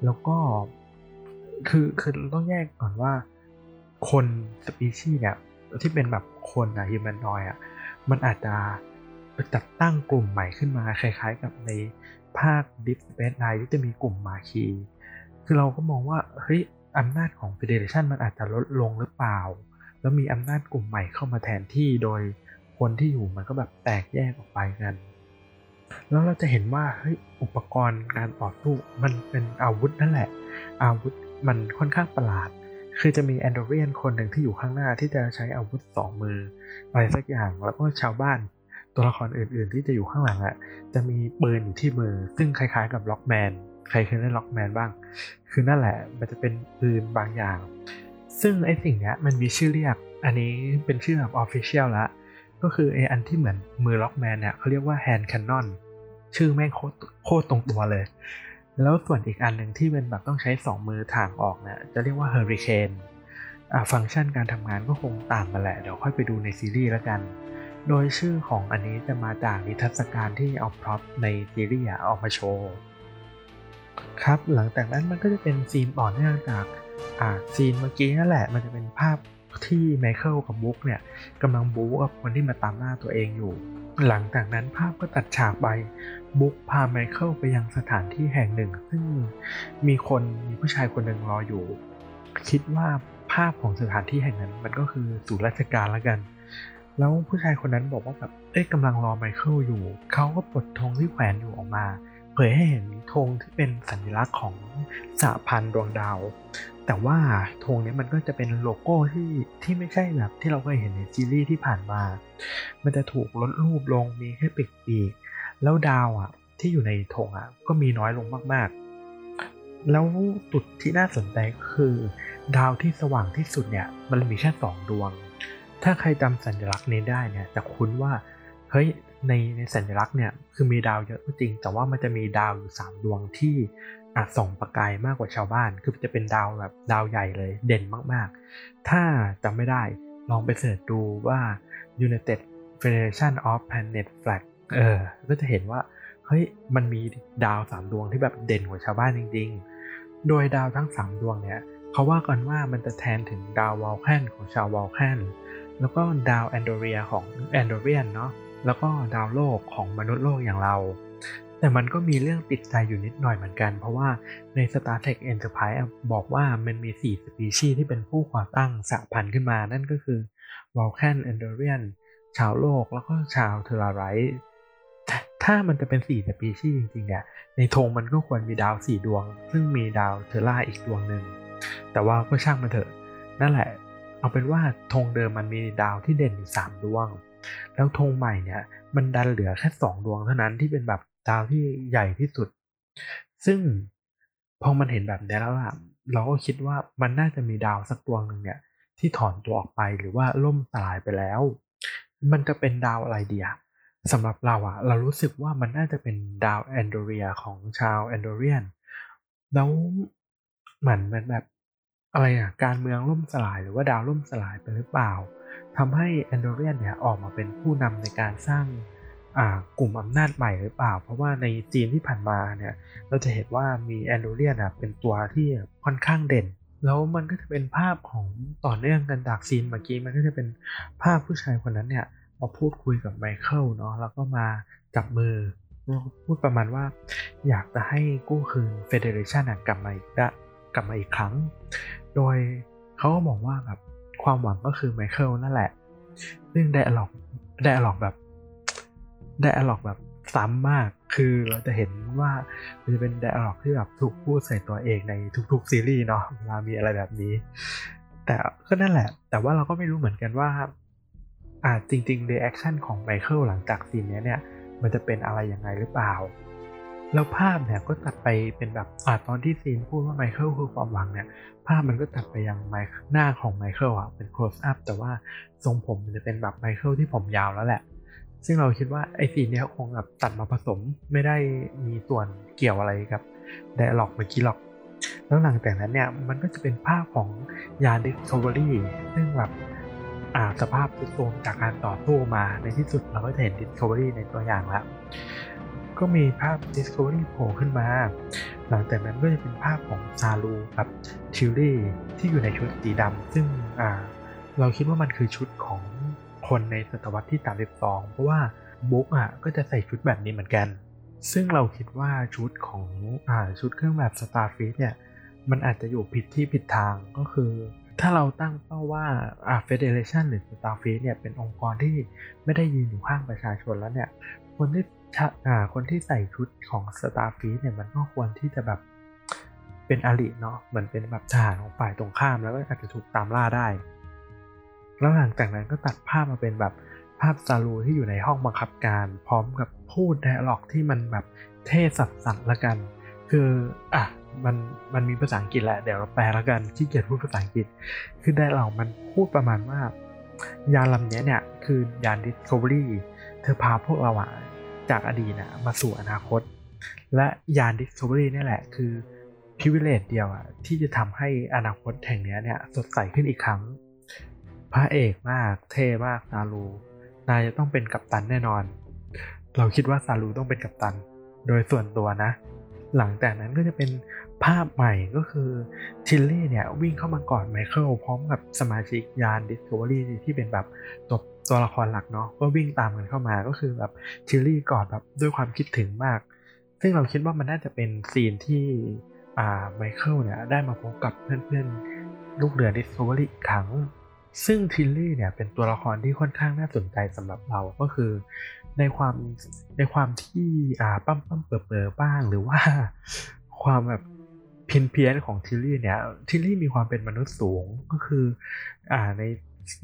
[0.04, 0.36] แล้วก็
[1.68, 3.12] คือคือต้องแยกก่อนว่า
[4.10, 4.26] คน
[4.66, 5.36] สปีชีส์เนี่ย
[5.82, 7.58] ที่เป็นแบบคนอะ humanoid อะ
[8.10, 8.54] มันอาจจะ
[9.54, 11.70] จัดตั้งกลุ่มใหม่ขึ้นมาคล้ายๆกับใน
[12.38, 14.66] ภาค Deep Space Nine ที่จะมีกลุ่ม Maquis
[15.44, 16.60] คือเราก็มองว่าเฮ้ย
[16.98, 19.40] อำนาจของ Federation มันอาจจะลดลงหรือเปล่า
[20.00, 22.20] แล้วมีอำนาจกลุ่มใหม่เข้ามาแทนที่โดย
[22.78, 24.94] คนที่อยู่มันก็แบบแตกแยกออกไปกัน
[26.10, 30.28] แล้วเราจะเห็นว่าเฮ้ยอุปกรณ์การต่อสู้มันเป็นอาวุธนั่นแหละ
[30.82, 31.12] อาวุธ
[31.46, 32.50] มันค่อนข้างประหลาด
[33.00, 36.38] คือจะมี Andorian คนหนึ่งที่อยู่ข้างหน้าที่จะใช้อาวุธสองมือ
[36.90, 38.38] อะไรสักอย่างแล้วก็ชาวบ้าน
[38.94, 40.54] ตัวละครอื่น ๆ ที่จะอยู่ข้างหลังอะ่ะ
[40.94, 43.50] จะมีปืนอยู่ที่มือ ซึ่งคล้าย ๆ กับ Rockman
[43.90, 44.90] ใครเคยเล่น Rockman บ้าง
[45.50, 47.58] คือนั่นแหละมันจะเป็นปืนบางอย่าง
[48.42, 50.52] ซึ่งไอ้สิ่งนี้มันมีชื่อเรียก อันนี้
[50.86, 52.06] เป็นชื่อแบบ official ละ
[52.62, 55.66] ก็คือไอ้อันที่เหมือนมือ Rockman เนี่ยเขาเรียกว่า hand cannon
[56.36, 56.70] ชื่อแม่ง
[57.24, 58.04] โคตรตรงตัวเลย
[58.82, 62.90] แล้วส่วนอีกอันหนึ่งที่เป็นแบบต้องใช้ 2 มือถ่างออกเนี่ยจะเรียกว่า hurricane
[63.92, 67.20] ฟังก์ชันการทำงานก็คงต่างกันแหละ เดี๋ยวค่อยไปดูในซีรีส์แล้วกัน
[67.88, 72.70] โดยชื่อของอันนี้จะมาจากนิทรรศการที่เอา prop ในซีรีส์ออกมาโชว์
[74.22, 76.64] ครับ หลังจากนั้นมันก็จะเป็นซีนต่อเนื่องจาก
[77.20, 79.18] อ่าซีนเมื่อกี้นั่นแหละ มันจะเป็นภาพ
[79.66, 81.00] ที่ไมเคิลกับบุ๊กเนี่ย
[81.42, 83.52] กำลังบู๊กับคนที่มาตามหน้าตัวเองอยู่
[84.08, 85.68] หลังจากนั้นภาพก็ตัดฉากไป
[86.40, 89.02] บุ๊กพาไมเคิลไปยังสถานที่แห่งหนึ่ง ซึ่ง
[89.88, 91.64] มีคนมีผู้ชายคนหนึ่งรออยู่
[92.48, 92.88] คิดว่า
[93.32, 96.18] ภาพของสถานที่แห่งนั้น มันก็คือศูนย์ราชการแล้วกัน
[96.98, 99.82] แล้วผู้ชายคนนั้นบอกว่าแบบเอ้ยกำลังรอไมเคิลอยู่
[100.12, 101.86] เขาก็ปลดธงที่แขวนอยู่ออกมา
[102.34, 104.54] เผยให้เห็นธงที่เป็นสัญลักษณ์ของ
[105.20, 106.18] สหพันธ์ดวงดาว
[106.86, 107.18] แต่ว่า
[107.64, 109.30] ธงนี้มันก็จะเป็นโลโก้ที่
[109.62, 112.02] ที่ไม่ใช่แบบที่เราเคยเห็นในซีรีส์ที่ผ่านมา
[112.84, 115.10] มันจะถูกลดรูปลงมีแค่ปีกปีก
[115.62, 120.04] แล้วดาวอะที่อยู่ในธงอะก็มีน้อยลงมากๆ แล้ว
[120.52, 121.94] จุดที่น่าสนใจก็คือ
[122.56, 125.10] ดาวที่สว่างที่สุดเนี่ยมันมีแค่สองดวง
[125.82, 128.12] ถ้าใครจำสัญลักษณ์นี้ได้เนี่ยจะคุ้นว่า
[128.70, 128.88] เฮ้ย
[129.28, 133.56] ในในสัญลักษณ์เนี่ยคือมีดาวเยอะก็จริง แต่ว่ามันจะมีดาวอยู่สามดวงที่
[134.16, 139.02] อาจส่องประกายมากกว่าชาวบ้าน คือจะเป็นดาวแบบดาวใหญ่เลยเด่นมากๆ ถ้า
[139.44, 139.82] จำไม่ได้
[140.30, 141.40] ลองไป search ดูว่า
[142.06, 142.38] United
[142.80, 144.42] Federation of Planet Flag
[144.76, 144.98] เออ
[145.28, 145.80] ก็จะเห็นว่า
[146.26, 146.42] เฮ้ย
[146.74, 147.00] มันมี
[147.44, 149.48] ดาวสามดวงที่แบบเด่นกว่าชาวบ้านจริง
[149.88, 151.60] ๆ โดยดาวทั้งสามดวงเนี่ย
[151.92, 155.18] เขาว่ากันว่ามันจะแทนถึงดาว Vulcan ของชาว Vulcan
[155.80, 158.30] แล้วก็ดาว Andoria ของ Andorian เนาะ
[158.66, 160.76] แล้วก็ดาวโลกของมนุษย์โลกอย่างเรา
[161.60, 164.08] แต่มันก็มีเรื่องติดใจอยู่นิดหน่อยเหมือนกัน เพราะว่า
[164.54, 165.78] ใน Star Trek Enterprise
[166.12, 170.20] บอกว่ามันมี 4 สปีชีส์ที่เป็นผู้ก่อตั้งสหพันธ์ขึ้นมา นั่นก็คือ
[170.76, 171.82] วอลแคนแอนโดเรียน
[172.38, 174.36] ชาวโลกแล้วก็ชาวเทลลาไรท์
[175.44, 177.24] ถ้ามันจะเป็นสี่สปีชีส์จริงๆเนี่ย
[177.56, 181.24] ในธงมันก็ควรมีดาวสี่ดวง ซึ่งมีดาวเทอร่าอีกดวงหนึ่ง
[181.92, 182.88] แต่ว่าก็ช่างมันเถอะ
[183.40, 183.70] นั่นแหละ
[184.18, 184.60] เอาเป็นว่า
[184.92, 187.08] ธงเดิมมันมีดาวที่เด่นอยู่สามดวง
[187.74, 188.62] แล้วธงใหม่เนี่ย
[188.96, 192.48] มันดันเหลือแค่สองดวงเท่านั้นที่เป็นแบบ ดาวที่ใหญ่ที่สุด
[193.46, 193.58] ซึ่ง
[194.62, 195.74] พอมันเห็นแบบนี้แล้วอะ
[196.12, 198.58] เราก็คิดว่ามันน่าจะมีดาวสักดวงหนึ่งเนี่ย
[198.98, 201.40] ที่ถอนตัวออกไปหรือว่าล่มสลายไปแล้ว
[202.32, 203.56] มันจะเป็นดาวอะไรเดีอะ
[204.12, 208.64] สำหรับเราอะเรารู้สึกว่ามันน่าจะเป็นดาวแอนโดเรียของชาวแอนโดเรียน
[209.54, 209.68] แล้ว
[210.80, 211.44] เหมือนมันแบบ
[212.14, 215.12] อะไรอะการเมืองล่มสลายหรือว่าดาวล่มสลายไปหรือเปล่า
[215.76, 218.66] ทำให้แอนโดเรียนเนี่ยออกมาเป็นผู้นำในการสร้าง
[219.78, 222.74] กลุ่มอำนาจใหม่หรือเปล่า เพราะว่าในจีนที่ผ่านมาเนี่ย
[223.08, 225.48] เราจะเห็นว่ามีแอนโดเรียนเป็นตัวที่
[225.84, 226.46] ค่อนข้างเด่น
[226.84, 228.26] แล้วมันก็จะเป็นภาพของ
[228.66, 230.46] ต่อเนื่องกันจากซีนเมื่อกี้มันก็จะเป็น
[231.02, 232.06] ภาพผู้ชายคนนั้นเนี่ย
[232.40, 234.46] มาพูดคุยกับไมเคิลเนาะแล้วก็มา
[234.96, 235.34] จับมือ
[236.24, 236.84] พูดประมาณว่า
[237.48, 240.26] อยากจะให้กู้คืนเฟเดเรชันกลับมาอีกได้
[240.74, 241.34] กลับมาอีกครั้ง
[242.16, 242.36] โดย
[242.98, 243.78] เขาก็บอกว่าแบบ
[244.22, 245.70] ความหวังก็คือไมเคิลนั่นแหละ
[246.52, 247.10] ซึ่ง dialogue
[247.62, 248.14] dialogue แบบ
[249.40, 249.98] dialogue แบบ
[250.34, 252.32] ซ้ำมาก คือเราจะเห็นว่า
[252.82, 255.12] มันจะเป็น dialogue ที่แบบถูกพูดใส่ตัวเองใน
[255.52, 257.32] ทุกๆซีรีส์เนาะเวลามีอะไรแบบนี้
[258.26, 260.48] แต่ก็นั่นแหละ แต่ว่าเราก็ไม่รู้เหมือนกันว่า
[261.64, 264.40] อ่าจริงๆ reaction ของไมเคิลหลังจากซีนนี้เนี่ย
[264.82, 266.14] มันจะเป็นอะไรยังไงหรือเปล่า
[267.14, 271.26] แล้วภาพเนี่ยก็ตัดไปเป็นแบบอ่าตอนที่ซีนพูดว่าไมเคิลคือความหวังเนี่ย
[271.66, 272.76] ภาพมันก็ตัดไปยังไม
[273.12, 275.10] หน้าของไมเคิลอะเป็น close up แต่ว่า
[275.64, 277.82] ทรงผมมันจะเป็นแบบไมเคิลที่ผมยาวแล้วแหละ
[278.46, 280.78] ซึ่งเราคิดว่าไอ้ซีนนี้คงแบบตัดมาผสม
[281.12, 281.36] ไม่ได้
[281.86, 283.22] มีส่วนเกี่ยวอะไรกับ
[283.76, 284.58] ไดอะล็อกเมื่อกี้หรอก
[285.26, 287.28] แล้วหลังจากนั้นเนี่ยมันก็จะเป็นภาพของ
[287.84, 288.70] ยาน Discovery
[289.14, 289.50] ซึ่งแบบ
[290.36, 294.84] อ่าสภาพสุดโทรมจากการต่อสู้มาในที่สุดเราก็จะเห็น Discovery ในตัวอย่างแล้ว
[295.98, 297.86] ก็มีภาพ Discovery โผล่ขึ้นมา
[298.70, 300.86] หลังจากนั้นก็จะเป็นภาพของซาลูกับ
[301.34, 301.76] ทิลลี่
[302.18, 303.46] ที่อยู่ในชุดสีดำซึ่ง
[303.80, 303.90] อ่า
[304.58, 305.82] เราคิดว่ามันคือชุดของ
[306.48, 307.40] คนในศตวรรษที่
[307.76, 308.40] 32 เพราะว่า
[308.90, 310.66] บุ๊กอะก็จะใส่ชุดแบบนี้เหมือนกัน
[311.32, 312.88] ซึ่งเราคิดว่าชุดของ
[313.28, 314.94] อ่าชุดเครื่องแบบ Starfleet เนี่ย
[315.50, 317.52] มันอาจจะอยู่ผิดที่ผิดทางก็คือ
[318.00, 319.06] ถ้าเราตั้งเป้าว่า
[319.48, 321.96] อ่า Federation หรือ Starfleet เนี่ยเป็นองค์กรที่
[322.44, 324.08] ไม่ได้ยืนอยู่ข้างประชาชนแล้วเนี่ย
[324.56, 324.84] คนที่
[325.46, 328.80] อ่าคนที่ใส่ชุดของ Starfleet เนี่ยมันก็ควรที่จะแบบ
[329.86, 333.68] เป็นอลิเนาะเหมือนเป็นแบบทหารของฝ่ายตรงข้ามแล้วก็อาจจะถูกตามล่าได้
[335.00, 336.72] แล้วหลังจากนั้นก็ตัดภาพมาเป็นแบบ
[337.20, 341.24] ภาพซาลูที่อยู่ในห้องบังคับการ พร้อมกับพูดไดอะล็อกที่มันแบบ
[341.66, 342.76] เท่สัสๆละกัน
[343.30, 343.48] คือ
[343.94, 344.04] อะ
[344.44, 344.56] มัน
[344.94, 347.66] มันมีภาษาอังกฤษแหละเดี๋ยวเราแปลแล้วกันที่เกียจพูดภาษาอังกฤษ
[348.22, 349.80] คือไดอะล็อกมันพูดประมาณว่า
[350.74, 352.84] ยานลำนี้เนี่ย คือยาน Discovery
[353.42, 354.30] เธอพาพวกเราอะ
[354.90, 356.40] จากอดีตนะมาสู่อนาคต
[357.14, 357.26] และ
[357.58, 358.92] ยาน Discovery นี่แหละ คือ
[359.58, 363.60] พิเวเลตเดียวอะที่จะทำให้อนาคตแห่งนี้เนี่ยสดใสขึ้นอีกครั้ง
[364.76, 366.64] พระเอกมากเท่มากซาลู
[367.28, 368.64] นายจะต้องเป็นกัปตันแน่นอน
[369.56, 370.94] เราคิดว่าซาลูต้องเป็นกัปตัน
[371.46, 372.30] โดยส่วนตัวนะ
[372.96, 373.90] หลังจากนั้นก็จะเป็น
[374.44, 375.50] ภาพใหม่ก็คือ
[376.06, 380.66] ทิลลี่เนี่ยวิ่งเข้ามากอดไมเคิลพร้อมกับสมาชิกยาน Discovery ที่เป็นแบบ
[381.08, 383.90] ตัวตัวละครหลักเนาะก็วิ่งตามกันเข้ามาก็คือแบบ
[384.28, 386.20] ทิลลี่กอดแบบด้วยความคิดถึงมาก
[386.80, 388.64] ซึ่งเราคิดว่ามันน่าจะเป็นซีนที่
[389.38, 393.68] อ่าไมเคิลเนี่ยได้มาพบกับเพื่อนๆลูกเรือ Discovery อีกครั้ง
[394.44, 398.12] ซึ่งทิลลี่เนี่ยเป็นตัวละครที่ค่อนข้างน่าสนใจสำหรับเราก็คือ
[398.78, 399.14] ในความ
[399.78, 400.48] ในความที่
[400.80, 402.58] อ่าปั้มปั้มเปิดเปิดบ้างหรือว่า
[403.62, 404.02] ความแบบ
[404.66, 408.24] เพี้ยนเพี้ยนของทิลลี่เนี่ยทิลลี่มีความเป็นมนุษย์สูงก็คือ
[408.92, 409.22] อ่าใน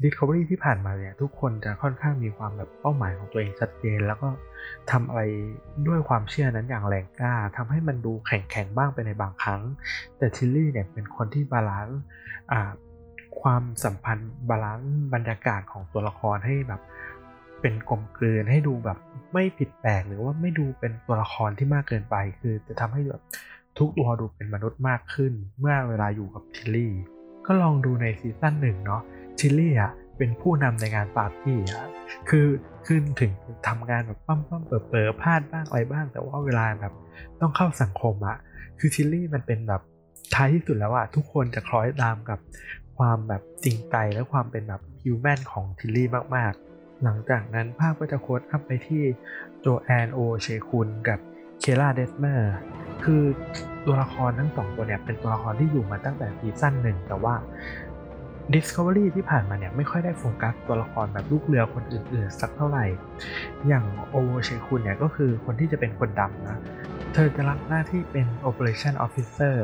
[0.03, 4.29] Discovery ที่ผ่านมาเนี่ยทุกคนจะค่อนข้างมีความแบบเป้าหมายของตัวเองชัดเจน แล้วก็
[4.91, 5.21] ทำอะไร
[5.87, 9.61] ด้วยความเชื่อนั้นอย่างแรงกล้าทำให้มันดูแข็งแข็งบ้างไปในบางครั้ง
[10.17, 12.01] แต่ทิลลี่เนี่ยเป็นคนที่ balance
[13.41, 16.81] ความสัมพันธ์ balance บรรยากาศของตัวละครให้แบบ
[17.61, 18.97] เป็นกลมกลืนให้ดูแบบ
[19.33, 23.21] ไม่ผิดแปลกหรือว่าไม่ดูเป็นตัวละครที่มากเกินไป คือจะทำให้แบบ
[23.77, 26.93] ทุกตัวดูเป็นมนุษย์มากขึ้น เมื่อเวลาอยู่กับทิลลี่
[27.45, 29.01] ก็ลองดูในซีซั่นหนึ่งเนาะ
[29.39, 31.89] ทิลลี่อะเป็นผู้นำในงานปาร์ตี้อะ
[32.29, 32.45] คือ
[32.87, 33.31] ขึ้นถึง
[33.67, 36.93] ทำงานแบบปั้มปั้มเปิดเปิดพลาดบ้างอะไรบ้าง แต่ว่าเวลาแบบ
[37.41, 38.37] ต้องเข้าสังคมอะ
[38.79, 39.81] คือทิลลี่มันเป็นแบบ
[40.35, 42.39] ท้ายที่สุดแล้วอะทุกคนจะคล้อยตามกับ
[42.97, 49.03] ความแบบจริงใจและความเป็นแบบ human ของทิลลี่มากๆ หลังจากนั้นภาพก็จะ close up ไปที่
[49.59, 51.19] โจแอนโอโวเซคุนกับ
[51.59, 52.53] เคย์ล่าเดทเมอร์
[53.03, 53.23] คือ
[53.85, 57.35] ตัวละครทั้งสองตัวเนี่ยเป็นตัวละครที่อยู่มาตั้งแต่ซีซั่นหนึ่งแต่ว่า
[58.53, 62.85] Discovery ที่ผ่านมาเนี่ยไม่ค่อยได้โฟกัสตัวละครแบบลูกเรือคนอื่นๆ สักเท่าไหร่
[63.67, 66.59] อย่างโอโวเซคุนเนี่ยก็คือคนที่จะเป็นคนดำนะ
[67.13, 69.55] เธอจะรับหน้าที่เป็น Operation Officer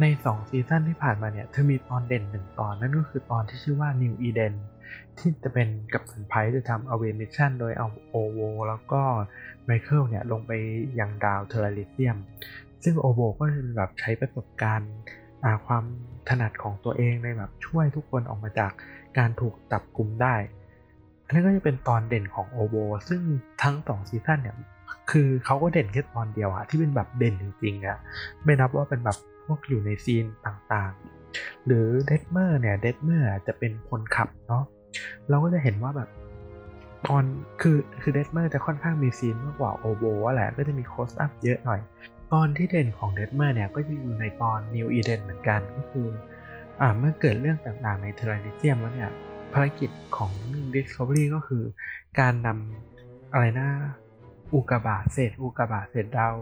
[0.00, 4.54] ใน2ซีซั่นที่ผ่านมาเนี่ย เธอมีตอนเด่นหนึ่งตอนนั่นก็คือตอนที่ชื่อว่า New Eden
[5.18, 9.02] ที่จะเป็นกัปตันไพค์จะทำ Away Mission โดยเอาโอโวแล้วก็
[9.64, 10.52] ไมเคิลเนี่ยลงไป
[11.00, 12.16] ยังดาวเทอร์ราลิเซียม
[12.84, 14.92] ซึ่งโอโวก็จะแบบใช้ประสบการณ์
[15.66, 15.84] ความ
[16.28, 18.72] ถนัดของตัวเองในแบบช่วยทุกคนออกมาจาก
[19.18, 20.34] การถูกจับกลุ่มได้
[21.24, 22.76] อันนี้ก็จะเป็นตอนเด่นของโอโว
[23.08, 23.20] ซึ่ง
[23.62, 24.56] ทั้งสองซีซั่นเนี่ย
[25.10, 27.98] คือเขาก็เด่นแค่ตอนเดียวอะที่เป็นแบบเด่นจริงๆอะ
[28.44, 34.64] ไม่นับว่าเป็นแบบ พวกอยู่ในซีนต่างๆ หรือเดทเมอร์เนี่ยเดทเมอร์จะเป็นคนขับเนาะ
[35.28, 36.08] เราก็จะเห็นว่าแบบ
[37.06, 37.24] ตอน
[37.60, 40.04] คือคือเดทเมอร์จะค่อนข้างมีซีนมากกว่าโอโว
[40.34, 41.80] แหละก็จะมี close up เยอะหน่อย
[42.32, 46.08] ตอนที่เด่นของเดทเมอร์เนี่ยก็จะอยู่ในตอน New Eden เหมือนกันก็คือ
[46.80, 49.10] อ่าเมื่อเกิดเรื่องต่างๆในเทอร์ราลิเซียมแล้วเนี่ย
[49.52, 50.32] ภารกิจของ
[50.74, 51.64] Discovery ก็คือ
[52.20, 53.68] การนำอะไรนะ
[54.54, 56.34] อุกกาบาตเศษอุกกาบาตเศษดาว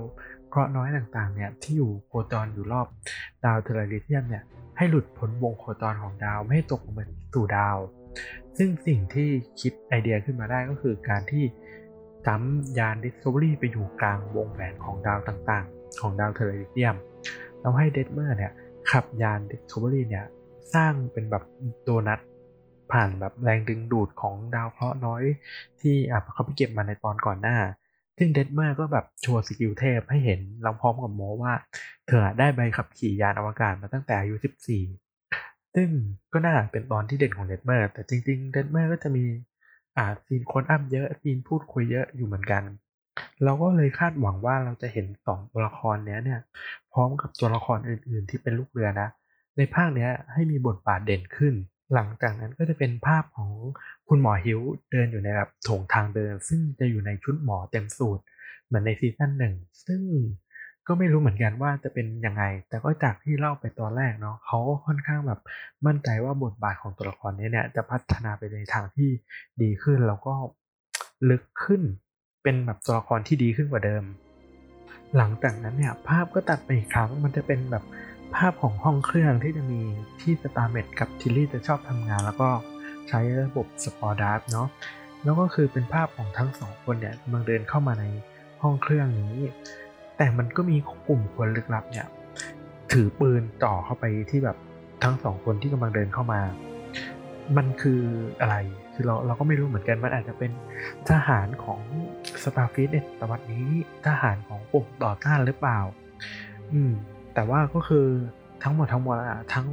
[0.53, 2.87] เคราะห์น้อยต่างๆเนี่ยที่อยู่โคจรอยู่รอบ
[3.45, 4.43] ดาวเทอร์ราลิเซียมเนี่ย
[4.77, 7.77] ให้หลุดพ้นวงโคจรของดาวไม่ให้ตกลงมาสู่ดาว
[8.57, 9.29] ซึ่งสิ่งที่
[9.61, 11.45] คิดไอเดียขึ้นมาได้ก็คือการที่
[12.27, 12.43] จัม
[12.79, 16.97] ยาน Discovery ไปอยู่กลางวงแหวนของดาวต่างๆ ของดาวเทอร์ราลิเซียม
[17.61, 18.53] แล้วให้เดทเมอร์เนี่ย
[18.91, 20.25] ขับยาน Discovery เนี่ย
[20.75, 21.45] สร้างเป็นแบบ
[21.83, 22.21] โดนัท
[22.93, 25.23] ผ่านแบบแรงดึงดูดของดาวเคราะห์น้อย
[25.81, 25.95] ที่
[26.33, 27.59] เขาไปเก็บมาในตอนก่อนหน้า
[28.18, 31.55] ซึ่งเดทเมอร์ก็แบบโชว์ skill เทพให้เห็นเราพร้อมกับโม้ว่า
[32.09, 34.35] เธอได้ใบขับขี่ยานอวกาศมาตั้งแต่อายุ
[35.05, 35.88] 14 ซึ่ง
[36.33, 39.25] ก็น่าเป็นตอนที่เด่นของเดทเมอร์แต่จริงๆเดทเมอร์ก็จะมี
[39.96, 42.62] อ่าซีน close up เยอะซีนพูดคุยเยอะอยู่เหมือนกัน
[43.44, 46.40] เราก็เลยคาดหวังว่าเราจะเห็นสองตัวละครเนี้ยเนี่ย
[46.92, 49.09] พร้อมกับตัวละครอื่น ๆ ที่เป็นลูกเรือนะ
[49.57, 51.55] ในภาคเนี้ยให้มีบทบาทเด่นขึ้น
[51.94, 53.51] หลังจากนั้นก็จะเป็นภาพของ
[54.09, 54.61] คุณหมอฮิว
[54.93, 58.23] เดินอยู่ในแบบถงทางเดิน ซึ่งจะอยู่ในชุดหมอเต็มสูตร
[58.67, 59.55] เหมือนในซีซั่นหนึ่ง
[59.87, 60.03] ซึ่ง
[60.87, 65.41] ก็ไม่รู้เหมือนกันว่าจะเป็นยังไง แต่ก็จากที่เล่าไปตอนแรกเนาะเขาก็ค่อนข้างแบบ
[65.87, 69.11] มั่นใจว่าบทบาทของตัวละครนี้เนี่ยจะพัฒนาไปในทางที่
[69.62, 70.35] ดีขึ้นแล้วก็
[71.31, 71.83] ลึกขึ้น
[72.43, 74.05] เป็นแบบตัวละครที่ดีขึ้นกว่าเดิม
[75.17, 77.85] หลังจากนั้นเนี่ยภาพก็ตัดไปอีกครั้งมันจะเป็นแบบ
[78.37, 79.81] ภาพของห้องเครื่องที่จะมี
[80.21, 82.49] ที่สตาเม็ตส์กับทิลลี่จะชอบทำงาน แล้วก็
[83.09, 84.69] ใช้ระบบ spore drive เนาะ
[85.25, 88.05] แล้วก็คือเป็นภาพของทั้งสองคนเนี่ยกำลังเดินเข้ามาใน
[88.62, 89.37] ห้องเครื่องนี้
[90.17, 90.77] แต่มันก็มี
[91.09, 92.07] กลุ่มคนลึกลับเนี่ย
[92.93, 94.57] ถือปืนจ่อเข้าไปที่แบบ
[95.03, 96.41] ทั้งสองคนที่กำลังเดินเข้ามา
[97.57, 98.01] มันคือ
[98.41, 98.57] อะไร
[98.95, 100.51] คือเราเราก็ไม่รู้เหมือนกัน มันอาจจะเป็น
[101.11, 101.81] ทหารของ
[102.43, 103.67] สตาร์ฟิตเนี่ยตวัดนี้
[104.07, 105.79] ทหารของกลุ่มต่อต้านหรือเปล่า
[106.73, 106.93] อืม
[107.35, 108.07] แต่ว่าก็คือ
[108.62, 109.67] ทั้งหมดทั้งมวลอะทั้ง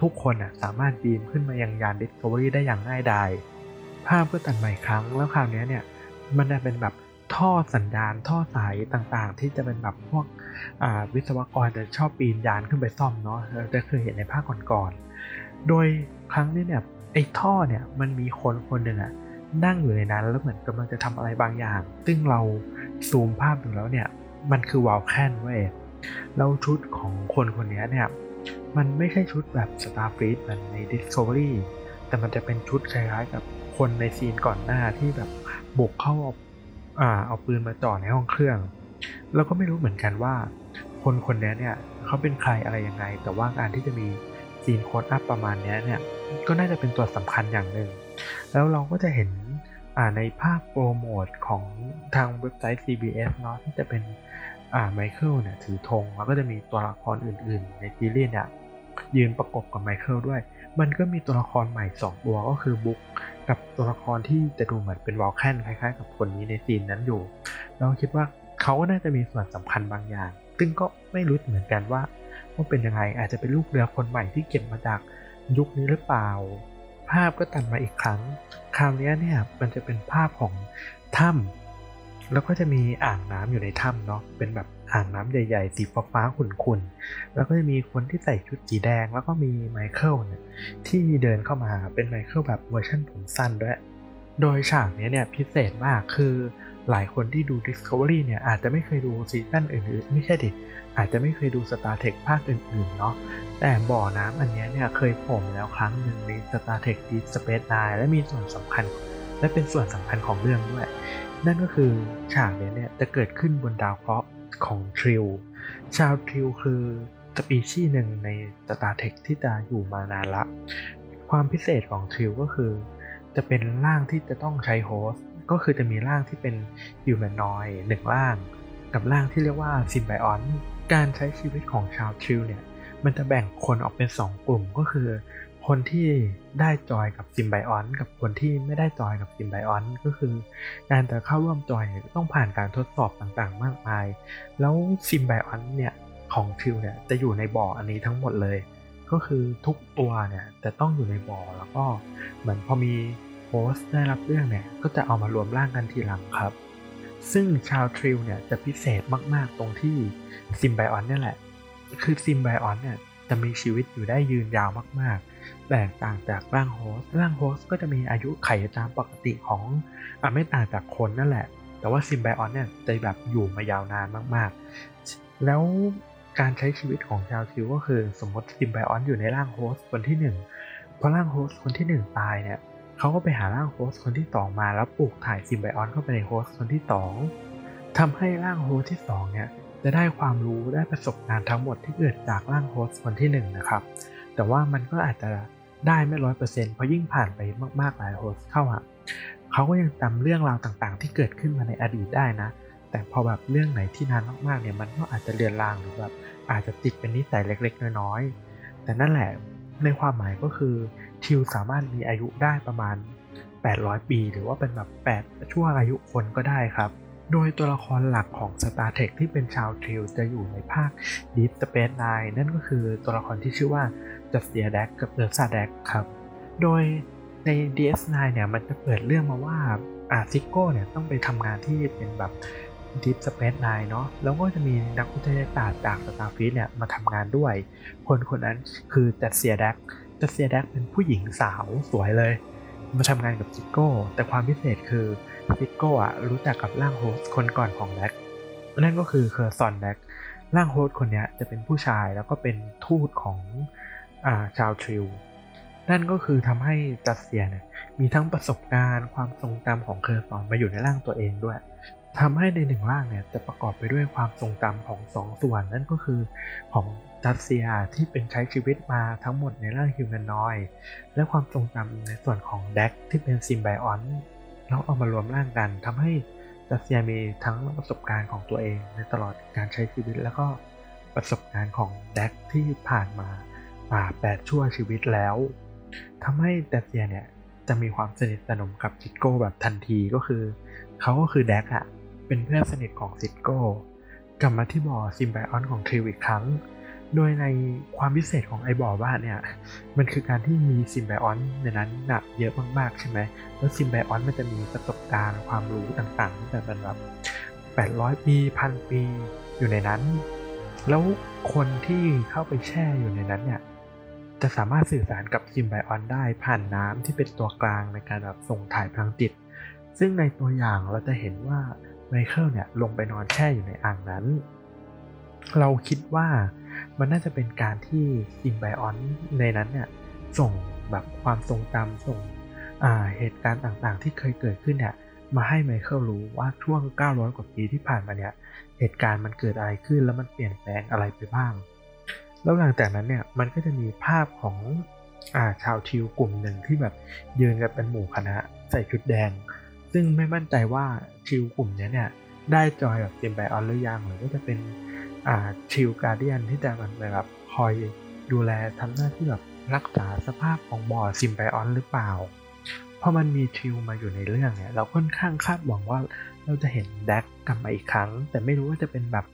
[0.00, 3.30] ทุกคนสามารถบีมขึ้นมายังยาน Discovery ได้อย่างง่ายดาย
[4.06, 5.82] ภาพก็ตัดใหม่ครั้งแล้วคราวนี้เนี่ย
[6.36, 6.94] มันจะเป็นแบบ
[7.34, 10.24] ท่อสัญญาณท่อสายต่างๆ ที่จะเป็นแบบพวก
[11.14, 15.86] วิศวกรจะชอบปีนยานขึ้นไปซ่อมเนาะเราจะเคยเห็นในภาคก่อนๆโดย
[16.32, 16.82] ครั้งนี้เนี่ย
[17.12, 19.12] ไอ้ท่อเนี่ยมันมีคนคนหนึ่งอะ
[19.64, 22.40] นั่งอยู่ในนั้นแล้วเหมือนกำลังจะทำอะไรบางอย่าง ซึ่งเรา
[23.10, 24.06] ซูมภาพดูแล้วเนี่ย
[24.50, 25.60] มันคือวาลแคนเว้ย
[26.36, 28.06] แล้วชุดของคนคนนี้เนี่ย
[28.76, 31.50] มันไม่ใช่ชุดแบบ Starfleet เหมือนใน Discovery
[32.08, 33.42] แต่มันจะเป็นชุดคล้ายๆกับ
[33.76, 35.30] คนในซีนก่อนหน้าที่แบบ
[35.78, 36.14] บุกเข้า
[37.00, 38.58] อ่าเอาปืนมาจ่อในห้องเครื่อง
[39.34, 40.34] แล้วก็ไม่รู้เหมือนกันว่า
[41.02, 41.74] คนคนนี้เนี่ย
[42.06, 44.06] เขาเป็นใครอะไรยังไง แต่ว่าการที่จะมี
[44.64, 46.00] ซีน close up ประมาณนี้เนี่ย
[46.46, 47.90] ก็น่าจะเป็นตัวสำคัญอย่างหนึ่ง
[48.52, 49.30] แล้วเราก็จะเห็น
[50.16, 51.64] ในภาพโปรโมทของ
[52.14, 54.02] ทางเว็บไซต์ CBS เนาะที่จะเป็น
[54.74, 58.46] อ่าไมเคิลเนี่ยถือธงแล้วก็จะมีตัวละครอื่นๆ ในซีรีส์เนี่ย
[59.16, 60.40] ยืนประกบกับไมเคิลด้วย
[60.80, 62.98] มันก็มีตัวละครใหม่ 2 ตัวก็คือบุ๊ก
[63.48, 67.20] กับตัวละครที่จะดูเหมือนเป็นวอลแคนคล้ายๆ กับคนนี้ในซีนนั้นอยู่
[67.78, 68.24] เราคิดว่า
[68.62, 72.02] เขาก็น่าจะมีส่วนสำคัญบางอย่าง ซึ่งก็ไม่รู้เหมือนกันว่า
[72.54, 75.00] ว่าเป็นยังไงอาจจะเป็นลูกเรือคนใหม่ที่เก็บมาจาก
[75.58, 76.30] ยุคนี้หรือเปล่า
[77.10, 78.20] ภาพก็ตัดมาอีกครั้ง
[78.76, 80.52] คราวนี้เนี่ยมันจะเป็นภาพของ
[81.18, 81.59] ถ้ำ
[82.32, 90.42] แล้วก็จะมีอ่างน้ำอยู่ในถ้ำเนาะเป็นแบบอ่างน้ำใหญ่ๆสีฟ้าๆขุ่นๆแล้วก็จะมีคนที่ใส่ชุดสีแดง แล้วก็มีไมเคิลเนี่ย
[90.88, 93.78] ที่เดินเข้ามาเป็นไมเคิลแบบเวอร์ชันผมสั้นด้วย
[94.40, 96.34] โดยฉากนี้เนี่ยพิเศษมากคือ
[96.90, 100.50] หลายคนที่ดู Discovery เนี่ยอาจจะไม่เคยดูซีซั่นอื่นๆ ไม่ใช่ดิ
[100.96, 103.14] อาจจะไม่เคยดู Star Trek ภาคอื่นๆเนาะ
[103.60, 108.84] แต่บ่อน้ำอันนี้เนี่ยเคยโผล่แล้วครั้งหนึ่งใน Star Trek Deep Space Nine และมีส่วนสำคัญ
[109.38, 110.86] และเป็นส่วนสำคัญของเรื่องด้วย
[111.46, 111.92] นั่นก็คือ
[112.34, 114.28] ฉากนี้เนี่ยจะเกิดขึ้นบนดาวเคราะห์
[114.66, 115.26] ของ Trill
[115.96, 116.82] ชาว Trill คือ
[117.36, 118.28] สปีชีส์หนึ่งใน
[118.68, 120.42] Star Trek ที่จะอยู่มานานละ
[121.30, 122.72] ความพิเศษของ Trill ก็คือ
[123.36, 126.54] จะเป็นร่างที่จะต้องใช้ host ก็คือจะมีร่างที่เป็น
[127.04, 128.36] humanoid หนึ่งร่าง
[128.94, 130.40] กับร่างที่เรียกว่า symbiont
[130.92, 132.62] การใช้ชีวิตของชาว Trill เนี่ย
[133.04, 135.08] มันจะแบ่งคนออกเป็น 2 กลุ่มก็คือ
[135.74, 136.08] คนที่
[136.60, 140.34] ได้ join กับ symbiont กับคนที่ไม่ได้ join กับ symbiont ก็คือ
[140.90, 141.84] การจะเข้าร่วมจอย
[142.16, 144.06] ต้องผ่านการทดสอบต่างๆ มากมาย
[144.60, 144.74] แล้ว
[145.08, 145.92] symbiont เนี่ย
[146.34, 148.58] ของ Trill เนี่ยจะอยู่ในบ่ออันนี้ทั้งหมดเลย
[149.10, 151.84] ก็คือทุกตัวเนี่ยจะต้องอยู่ในบ่อแล้วก็
[152.40, 152.92] เหมือนพอมี
[153.46, 156.52] host ได้รับเลือกเนี่ยก็จะเอามารวมร่างกันทีหลังครับ
[157.32, 159.02] ซึ่งชาว Trill เนี่ยจะพิเศษ
[159.34, 159.96] มากๆตรงที่
[160.60, 161.36] symbiont เนี่ยแหละ
[162.02, 162.96] คือ symbiont เนี่ย
[163.28, 165.29] จะมีชีวิตอยู่ได้ยืนยาวมากๆ
[165.70, 169.62] แตกต่างจากร่างโฮสร่างโฮสก็จะมีอายุไขตามปกติของ
[170.22, 171.46] อไม่ต่างจากคนนั่นแหละ
[171.80, 175.62] แต่ว่า symbiont เนี่ยจะแบบอยู่มายาวนานมากๆ แล้ว
[176.40, 182.58] การใช้ชีวิตของชาว Trill ก็คือสมมติ symbiont อยู่ในร่าง host คนที่ 1 พอร่าง host คนที่ 1 ตายเนี่ย
[182.98, 186.82] เขาก็ไปหาร่าง host คนที่ 2 มาแล้วปลูกถ่าย symbiont เข้าไปใน host คนที่
[187.40, 189.48] 2ทำให้ร่าง host ที่2เนี่ย
[189.82, 193.82] จะได้ความรู้ได้ประสบการณ์ทั้งหมดที่เกิดจากร่าง host คนที่1นะครับ
[194.34, 195.30] แต่ว่ามันก็อาจจะ
[195.88, 197.40] ได้ไม่ร้อยเปอร์เซ็นต์เพราะยิ่งผ่านไป
[197.80, 198.82] มากๆหลายโฮสเข้าอะ
[199.52, 202.48] เขาก็ยังจำเรื่องราวต่างๆ ที่เกิดขึ้นมาในอดีตได้นะ
[202.90, 206.12] แต่พอแบบเรื่องไหนที่นานมากๆเนี่ยมันก็อาจจะเลือนลางหรือแบบ
[206.50, 209.30] อาจจะติดเป็นนิสัยเล็ก ๆ น้อยๆแต่นั่นแหละ
[209.84, 210.74] ในความหมายก็คือ
[211.24, 212.96] ทิวสามารถมีอายุได้ประมาณ
[213.52, 214.88] 800 ปี หรือว่าเป็นแบบ
[215.20, 216.90] 8ชั่วอายุคนก็ได้ครับ
[217.32, 220.90] โดยตัวละครหลักของ Star Trek ที่เป็นชาวทิวจะอยู่ในภาค
[221.36, 223.84] Deep Space Nine นั่นก็คือตัวละครที่ชื่อว่า
[224.32, 226.04] Jadzia Dax กับ Ezri Dax ครับ
[226.62, 226.82] โดย
[227.46, 229.58] ใน DS9 เนี่ยมันจะเปิดเรื่องมาว่า
[230.12, 232.32] อา Sisko เนี่ยต้องไปทำงานที่เป็นแบบ
[233.02, 237.54] Deep Space Nine เนาะแล้วก็จะมีนักวิทยาศาสตร์จาก Starfleet เนี่ยมาทำงานด้วย
[238.08, 238.56] คนคนนั้น
[238.92, 242.32] คือ Jadzia Dax Jadzia Dax เป็นผู้หญิงสาวสวยเลย
[242.96, 245.06] มาทำงานกับ Sisko แต่ความพิเศษคือ
[245.60, 248.12] Sisko อะรู้จักกับร่าง host คนก่อนของ Dax
[248.78, 249.96] นั่นก็คือ Curzon Dax
[250.56, 253.38] ร่าง host คนนี้จะเป็นผู้ชายแล้วก็เป็นทูตของ
[254.26, 255.04] อาชาว Trill
[255.90, 256.74] นั่นก็คือทำให้
[257.06, 257.64] Jadzia เนี่ย
[257.98, 261.58] มีทั้งประสบการณ์ความทรงจำของ Curzon มาอยู่ในร่างตัวเองด้วย
[262.20, 266.20] ทำให้ในหนึ่งร่างเนี่ยจะประกอบไปด้วยความทรงจำของสองส่วน นั่นก็คือ
[266.74, 266.86] ของ
[267.24, 270.56] จัสเซียที่เป็นใช้ชีวิตมาทั้งหมดในร่าง humanoid
[271.14, 274.00] และความทรงจำในส่วนของ Dax ที่เป็น symbiont
[274.70, 276.12] แล้วเอามารวมร่างกันทำให้
[276.68, 280.46] จัสเซียมีทั้งประสบการณ์ของตัวเองในตลอดการใช้ชีวิต แล้วก็
[281.14, 283.28] ประสบการณ์ของ Dax ที่ผ่านมา
[283.90, 285.36] ป่าแปดชั่วชีวิตแล้ว
[286.24, 287.26] ทำให้จัสเซียเนี่ย
[287.68, 290.42] จะมีความสนิทสนมกับ Sisko แบบทันทีก็คือ
[291.00, 291.84] เขาก็คือ Dax อะ
[292.26, 293.60] เป็นเพื่อนสนิทของ Sisko
[294.40, 296.44] กลับมาที่บ่อ symbiont ของ Trill อีกครั้ง
[297.14, 297.46] โดยใน
[297.96, 299.40] ความพิเศษของไอบ่อน้ำเนี่ย
[299.98, 303.18] มันคือการที่มี symbiont ในนั้นหนักเยอะมากๆใช่ไหม
[303.56, 306.98] แล้ว symbiont มันจะมีประสบการณ์ความรู้ต่างๆที่แบบแบบ
[307.76, 309.02] 800ปีพันปี
[309.58, 310.02] อยู่ในนั้น
[310.88, 311.02] แล้ว
[311.52, 313.60] คนที่เข้าไปแช่อยู่ในนั้นเนี่ย
[314.42, 319.32] จะสามารถสื่อสารกับ symbiont ได้ผ่านน้ำที่เป็นตัวกลางในการแบบส่งถ่ายพลังจิต
[319.98, 321.60] ซึ่งในตัวอย่างเราจะเห็นว่า
[322.08, 324.24] ไมเคิลเนี่ยลงไปนอนแช่อยู่ในอ่างนั้น
[325.58, 326.28] เราคิดว่า
[326.98, 328.04] มันน่าจะเป็นการที่
[328.40, 328.96] ซิมไบออน
[329.38, 329.88] ในนั้นเนี่ย
[330.38, 330.52] ส่ง
[330.90, 332.18] แบบความทรงจำส่ง
[333.18, 334.94] เหตุการณ์ต่างๆ ที่เคยเกิดขึ้นเนี่ย
[335.36, 338.32] มาให้ไมเคิลรู้ว่าช่วง 900 กว่าปีที่ผ่านมาเนี่ย
[338.78, 341.52] เหตุการณ์มันเกิดอะไรขึ้นแล้วมันเปลี่ยนแปลงอะไรไปบ้าง
[342.42, 344.56] แล้วหลังจากนั้นเนี่ยมันก็จะมีภาพของ
[345.36, 346.94] อาชาวทิวกลุ่มหนึ่งที่แบบ
[347.40, 348.36] ยืนกันเป็นหมู่คณะ
[348.70, 349.30] ใส่ชุดแดง
[349.92, 350.84] ซึ่งไม่มั่นใจว่า
[351.26, 352.08] ชิลกลุ่มนี้เนี่ย
[352.52, 354.58] ได้จอยแบบเกมไบออนหรือยังหรือว่าจะเป็น
[355.72, 357.72] Trill guardian ที่จะมันแบบคอย
[358.32, 359.42] ดูแลทำหน้าที่แบบ
[359.74, 362.10] รักษาสภาพของบ่อ symbiont หรือเปล่า
[362.98, 366.00] เพอมันมี Trill มาอยู่ในเรื่องเนี่ยเราค่อนข้างคาดหวังว่า
[366.44, 369.26] เราจะเห็น Dax กลับมาอีกครั้ง แต่ไม่รู้ว่าจะเป็นแบบ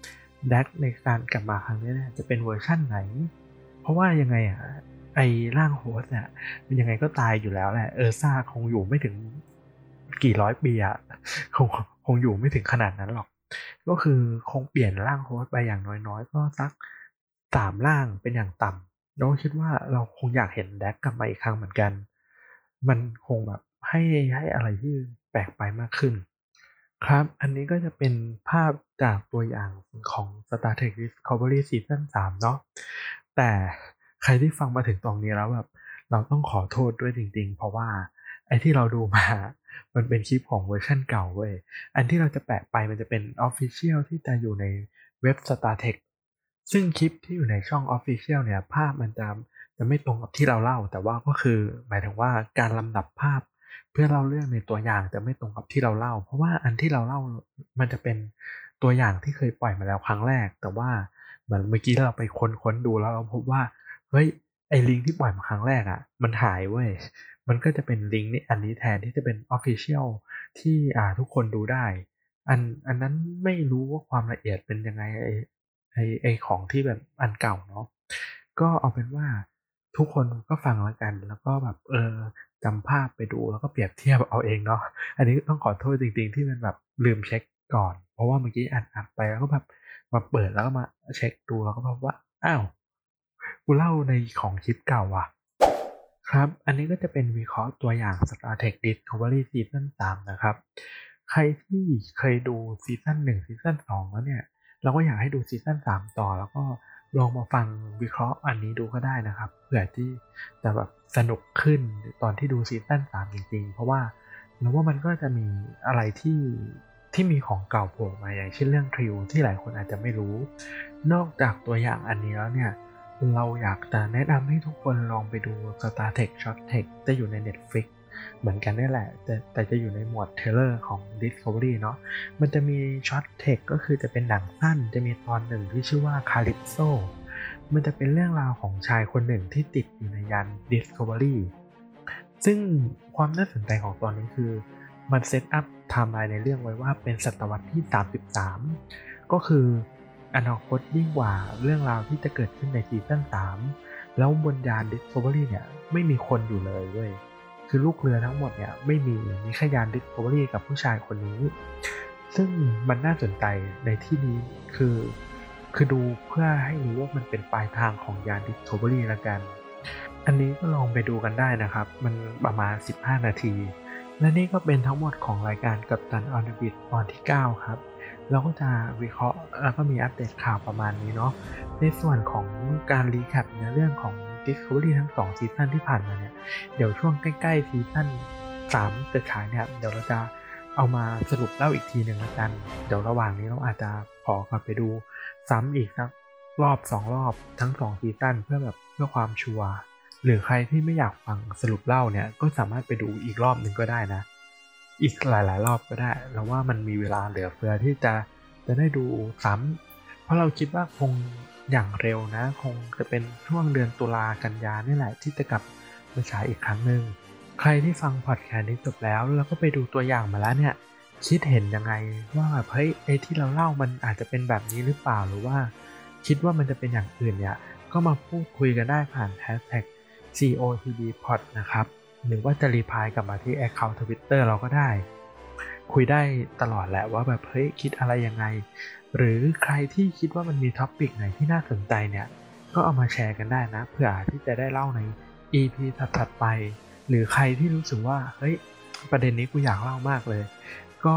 [0.48, 2.98] Dax ในการกลับมาครั้งนี้นจะเป็นเวอร์ชั่นไหน
[3.82, 4.60] เพราะว่ายังไงอะ
[5.14, 5.20] ไอ
[5.58, 6.26] ร่าง host เนี่ย
[6.66, 9.14] มันยังไงก็ตายอยู่แล้วแหละ Ezri คงอยู่ไม่ถึง
[10.22, 10.96] กี่ร้อยปีอะ
[11.56, 11.68] คง
[12.06, 13.28] คงอยู่ไม่ถึงขนาดนั้นหรอก
[13.88, 16.70] ก็คือคงเปลี่ยนร่างโฮสไปอย่างน้อยๆ ก็สัก
[17.54, 21.92] สามร่างเป็นอย่างต่ำเราคิดว่าเราคงอยากเห็นแดกกลับมาอีกครั้งเหมือนกัน
[22.88, 24.02] มันคงแบบให้
[24.34, 24.94] ให้อะไรที่
[25.30, 26.14] แปลกไปมากขึ้น
[27.04, 28.14] ครับ อันนี้ก็จะเป็น
[28.48, 29.70] ภาพจากตัวอย่าง
[30.12, 32.58] ของ Star Trek Discovery Season 3 เนาะ
[33.36, 33.50] แต่
[34.22, 35.68] ใครที่ฟังมาถึงตรงนี้แล้วแบบ
[36.10, 37.88] เราต้องขอโทษด้วยจริงๆ เพราะว่า
[38.46, 39.24] ไอ้ที่เราดูมา
[39.94, 41.52] มันเป็นคลิปของเวอร์ชันเก่าเว้ย
[41.96, 44.64] อันที่เราจะแปะไปมันจะเป็น Official ที่จะอยู่ใน
[45.22, 45.98] เว็บ StarTech
[46.72, 49.26] ซึ่งคลิปที่อยู่ในช่อง Official เนี่ย ภาพมันจะ
[49.78, 51.58] จะไม่ตรงกับที่เราเล่า แต่ว่าก็คือ
[51.88, 53.40] หมายถึงว่าการลำดับภาพ
[53.92, 57.20] เพื่อเล่าเรื่องในตัวอย่างจะไม่ตรงกับที่เราเล่า เพราะว่าอันที่เราเล่า
[57.80, 58.16] มันจะเป็น
[58.82, 60.90] ตัวอย่างที่เคยปล่อยมาแล้วครั้งแรก แต่ว่า
[61.44, 63.62] เหมือนเมื่อกี้เราไปค้นดูแล้วเราพบว่า
[64.10, 64.26] เฮ้ย
[64.70, 66.88] ไอ้ลิงก์ที่ปล่อยมาครั้งแรกอะ่ะ มันหายเว้ย
[67.48, 70.06] มันก็จะเป็นลิงก์นี้อันนี้แทนที่จะเป็น Official
[70.58, 71.86] ที่อ่าทุกคนดูได้
[72.48, 75.28] อันอันนั้นไม่รู้ว่าความละเอียดเป็นยังไงไอ
[75.92, 77.84] ไอไอของที่แบบอันเก่าเนาะ
[78.60, 79.26] ก็เอาเป็นว่า
[79.96, 82.14] ทุกคนก็ฟังแล้วกัน แล้วก็แบบเออ
[82.64, 84.80] จำภาพไปดูแล้วก็เปรียบเทียบเอาเองเนาะ
[85.16, 87.42] อันนี้ต้องขอโทษจริง ๆ ที่มันแบบลืมเช็ค
[87.74, 89.64] ก่อน เพราะว่าเมื่อกี้อ่านอ่านไปแล้วก็แบบ
[90.12, 90.84] มาเปิดแล้วก็มา
[91.16, 92.62] เช็คดูแล้วก็พบว่าอ้าว
[93.64, 95.26] กูเล่าในของคลิปเก่าว่ะ
[96.32, 100.54] ครับ อันนี้ก็จะเป็นวิเคราะห์ตัวอย่าง Star Trek Discovery Season 3 นะครับ
[101.30, 101.84] ใครที่
[102.18, 104.42] เคยดูซีซั่น1ซีซั่น2แล้วเนี่ย
[104.82, 106.62] เราก็อยากให้ดูซีซั่น3 ต่อ แล้วก็
[107.18, 107.66] ลองมาฟัง
[108.02, 110.10] วิเคราะห์อันนี้ดูก็ได้นะครับ เผื่อที่
[110.62, 111.80] จะแบบสนุกขึ้น
[112.22, 114.00] ตอนที่ดูซีซั่นสามจริงๆ เพราะว่า
[114.58, 115.46] แล้วว่ามันก็จะมี
[115.86, 116.40] อะไรที่
[117.14, 120.34] ที่มีของเก่าโผล่มาอย่างเช่นเรื่องทริวที่หลายคนอาจจะไม่รู้
[121.12, 122.70] นอกจากตัวอย่างอันนี้แล้วเนี่ย
[123.34, 127.86] เราอยากจะแนะนำให้ทุกคนลองไปดู Star Trek Short Tech จะอยู่ใน Netflix
[128.38, 131.96] เหมือนกันนี่แหละ แต่แต่จะอยู่ในหมวดเทเลอร์ของ Discovery เนาะ
[132.40, 132.76] มันจะมี
[133.08, 136.88] Short Tech ก็คือจะเป็นหนังสั้น จะมีตอนหนึ่งที่ชื่อว่า Calypso
[137.72, 141.36] มันจะเป็นเรื่องราวของชายคนหนึ่งที่ติดอยู่ในยาน Discovery
[142.44, 142.58] ซึ่ง
[143.16, 144.50] ความน่าสนใจของตอนนี้คือ
[145.12, 147.82] มัน set up timeline ในเรื่องไว้ว่าเป็นศตวรรษที่
[148.52, 149.66] 33 ก็คือ
[150.36, 151.32] อนาคตยิ่งกว่า
[151.62, 153.20] เรื่องราวที่จะเกิดขึ้นในซีซั่น
[153.68, 157.10] 3แล้วบนยาน Discovery เนี่ยไม่มีคนอยู่เลยเว้ย
[157.68, 161.40] คือลูกเรือทั้งหมดเนี่ยไม่มีมีแค่ยาน Discovery กับผู้ชายคนนี้
[162.36, 162.48] ซึ่ง
[162.88, 163.44] มันน่าสนใจ
[163.84, 164.38] ในที่นี้
[164.76, 164.96] คือ
[165.74, 169.40] คือดูเพื่อให้รู้ว่ามันเป็นปลายทางของยาน Discovery ละกัน
[170.26, 172.14] อันนี้ก็ลองไปดูกันได้นะครับ มัน
[172.44, 173.54] ประมาณ 15 นาที
[174.20, 177.78] และนี่ก็เป็นทั้งหมดของรายการ Captain on Bridge ตอนที่ 9 ครับ
[178.30, 178.68] เราก็จะ
[179.02, 181.32] วิเคราะห์แล้วก็มีอัปเดตข่าวประมาณนี้เนาะ
[181.80, 182.46] ในส่วนของ
[182.90, 184.14] การ recap ในเรื่องของ
[184.46, 186.32] Discovery ทั้ง2ซีซั่นที่ผ่านมาเนี่ย
[186.76, 188.06] เดี๋ยวช่วงใกล้ๆซีซั่น
[188.60, 190.18] 3จะฉายเนี่ยเดี๋ยวเราจะ
[190.76, 192.50] เอามาสรุปเล่าอีกทีหนึ่งแล้วกัน
[192.86, 193.90] เดี๋ยวระหว่างนี้เราอาจจะ
[194.24, 194.88] ขอกลับไปดู
[195.50, 196.08] ซ้ำอีกสัก
[196.62, 199.70] รอบ 2 รอบทั้ง2ซีซั่นเพื่อแบบเพื่อความชัวร์
[200.24, 204.22] หรือใครที่ไม่อยากฟังสรุปเล่าเนี่ยก็สามารถไปดูอีกรอบหนึ่งก็ได้นะ
[205.02, 208.12] อีกหลาย ๆ รอบก็ได้แล้วว่ามันมีเวลาเหลือเฟือที่จะ
[208.66, 209.04] จะได้ดู
[209.44, 211.12] ซ้ำเพราะเราคิดว่าคง
[211.72, 215.62] อย่างเร็วนะ คงจะเป็นช่วงเดือนตุลากันยานี่แหละที่จะกลับ
[216.14, 217.02] มาฉายอีกครั้งหนึ่ง
[217.60, 220.74] ใครที่ฟังพอดแคสต์นี้จบแล้ว แล้วก็ไปดูตัวอย่างมาแล้วเนี่ย
[221.26, 221.92] คิดเห็นยังไง
[222.36, 225.56] ว่าแบบเฮ้ยไอที่เราเล่ามันอาจจะเป็นแบบนี้หรือเปล่าหรือว่า
[226.26, 227.56] คิดว่ามันจะเป็นอย่างอื่นเนี่ย
[227.92, 229.84] ก็มาพูดคุยกันได้ผ่านแฮชแท็ก
[230.38, 231.86] COTBPod นะครับ
[232.26, 234.90] หรือว่าจะรีพายกลับมาที่ Account Twitter เราก็ได้
[235.92, 236.20] คุยได้
[236.62, 238.44] ตลอดแหละว่าแบบเฮ้ยคิดอะไรยังไง
[239.16, 242.26] หรือใครที่คิดว่ามันมีท็อปิกไหนที่น่าสนใจเนี่ย
[242.74, 245.00] ก็เอามาแชร์กันได้นะเพื่อที่จะได้เล่าใน
[245.54, 245.76] EP
[246.16, 246.46] ถัดๆไป
[247.08, 248.54] หรือใครที่รู้สึกว่าเฮ้ย
[249.10, 250.42] ประเด็นนี้กูอยากเล่ามากเลย
[251.04, 251.14] ก็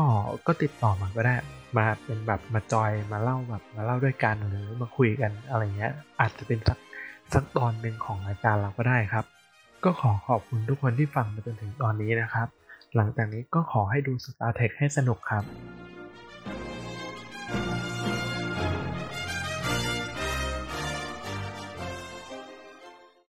[0.48, 1.36] ก็ติดต่อมาก็ได้
[1.78, 6.80] มาเป็นแบบมาจอยมาเล่าแบบมาเล่าด้วยกันหรือมาคุยกันอะไรเงี้ยอาจจะเป็นสัก
[7.34, 9.26] สักตอนหนึ่งของรายการเราก็ได้ครับ
[9.84, 12.48] ก็ขอขอบคุณทุกคนที่ฟังมาจนถึงตอนนี้นะครับ
[12.96, 15.44] หลังจากนี้ก็ขอให้ดู Star Tech ให้สนุกครับ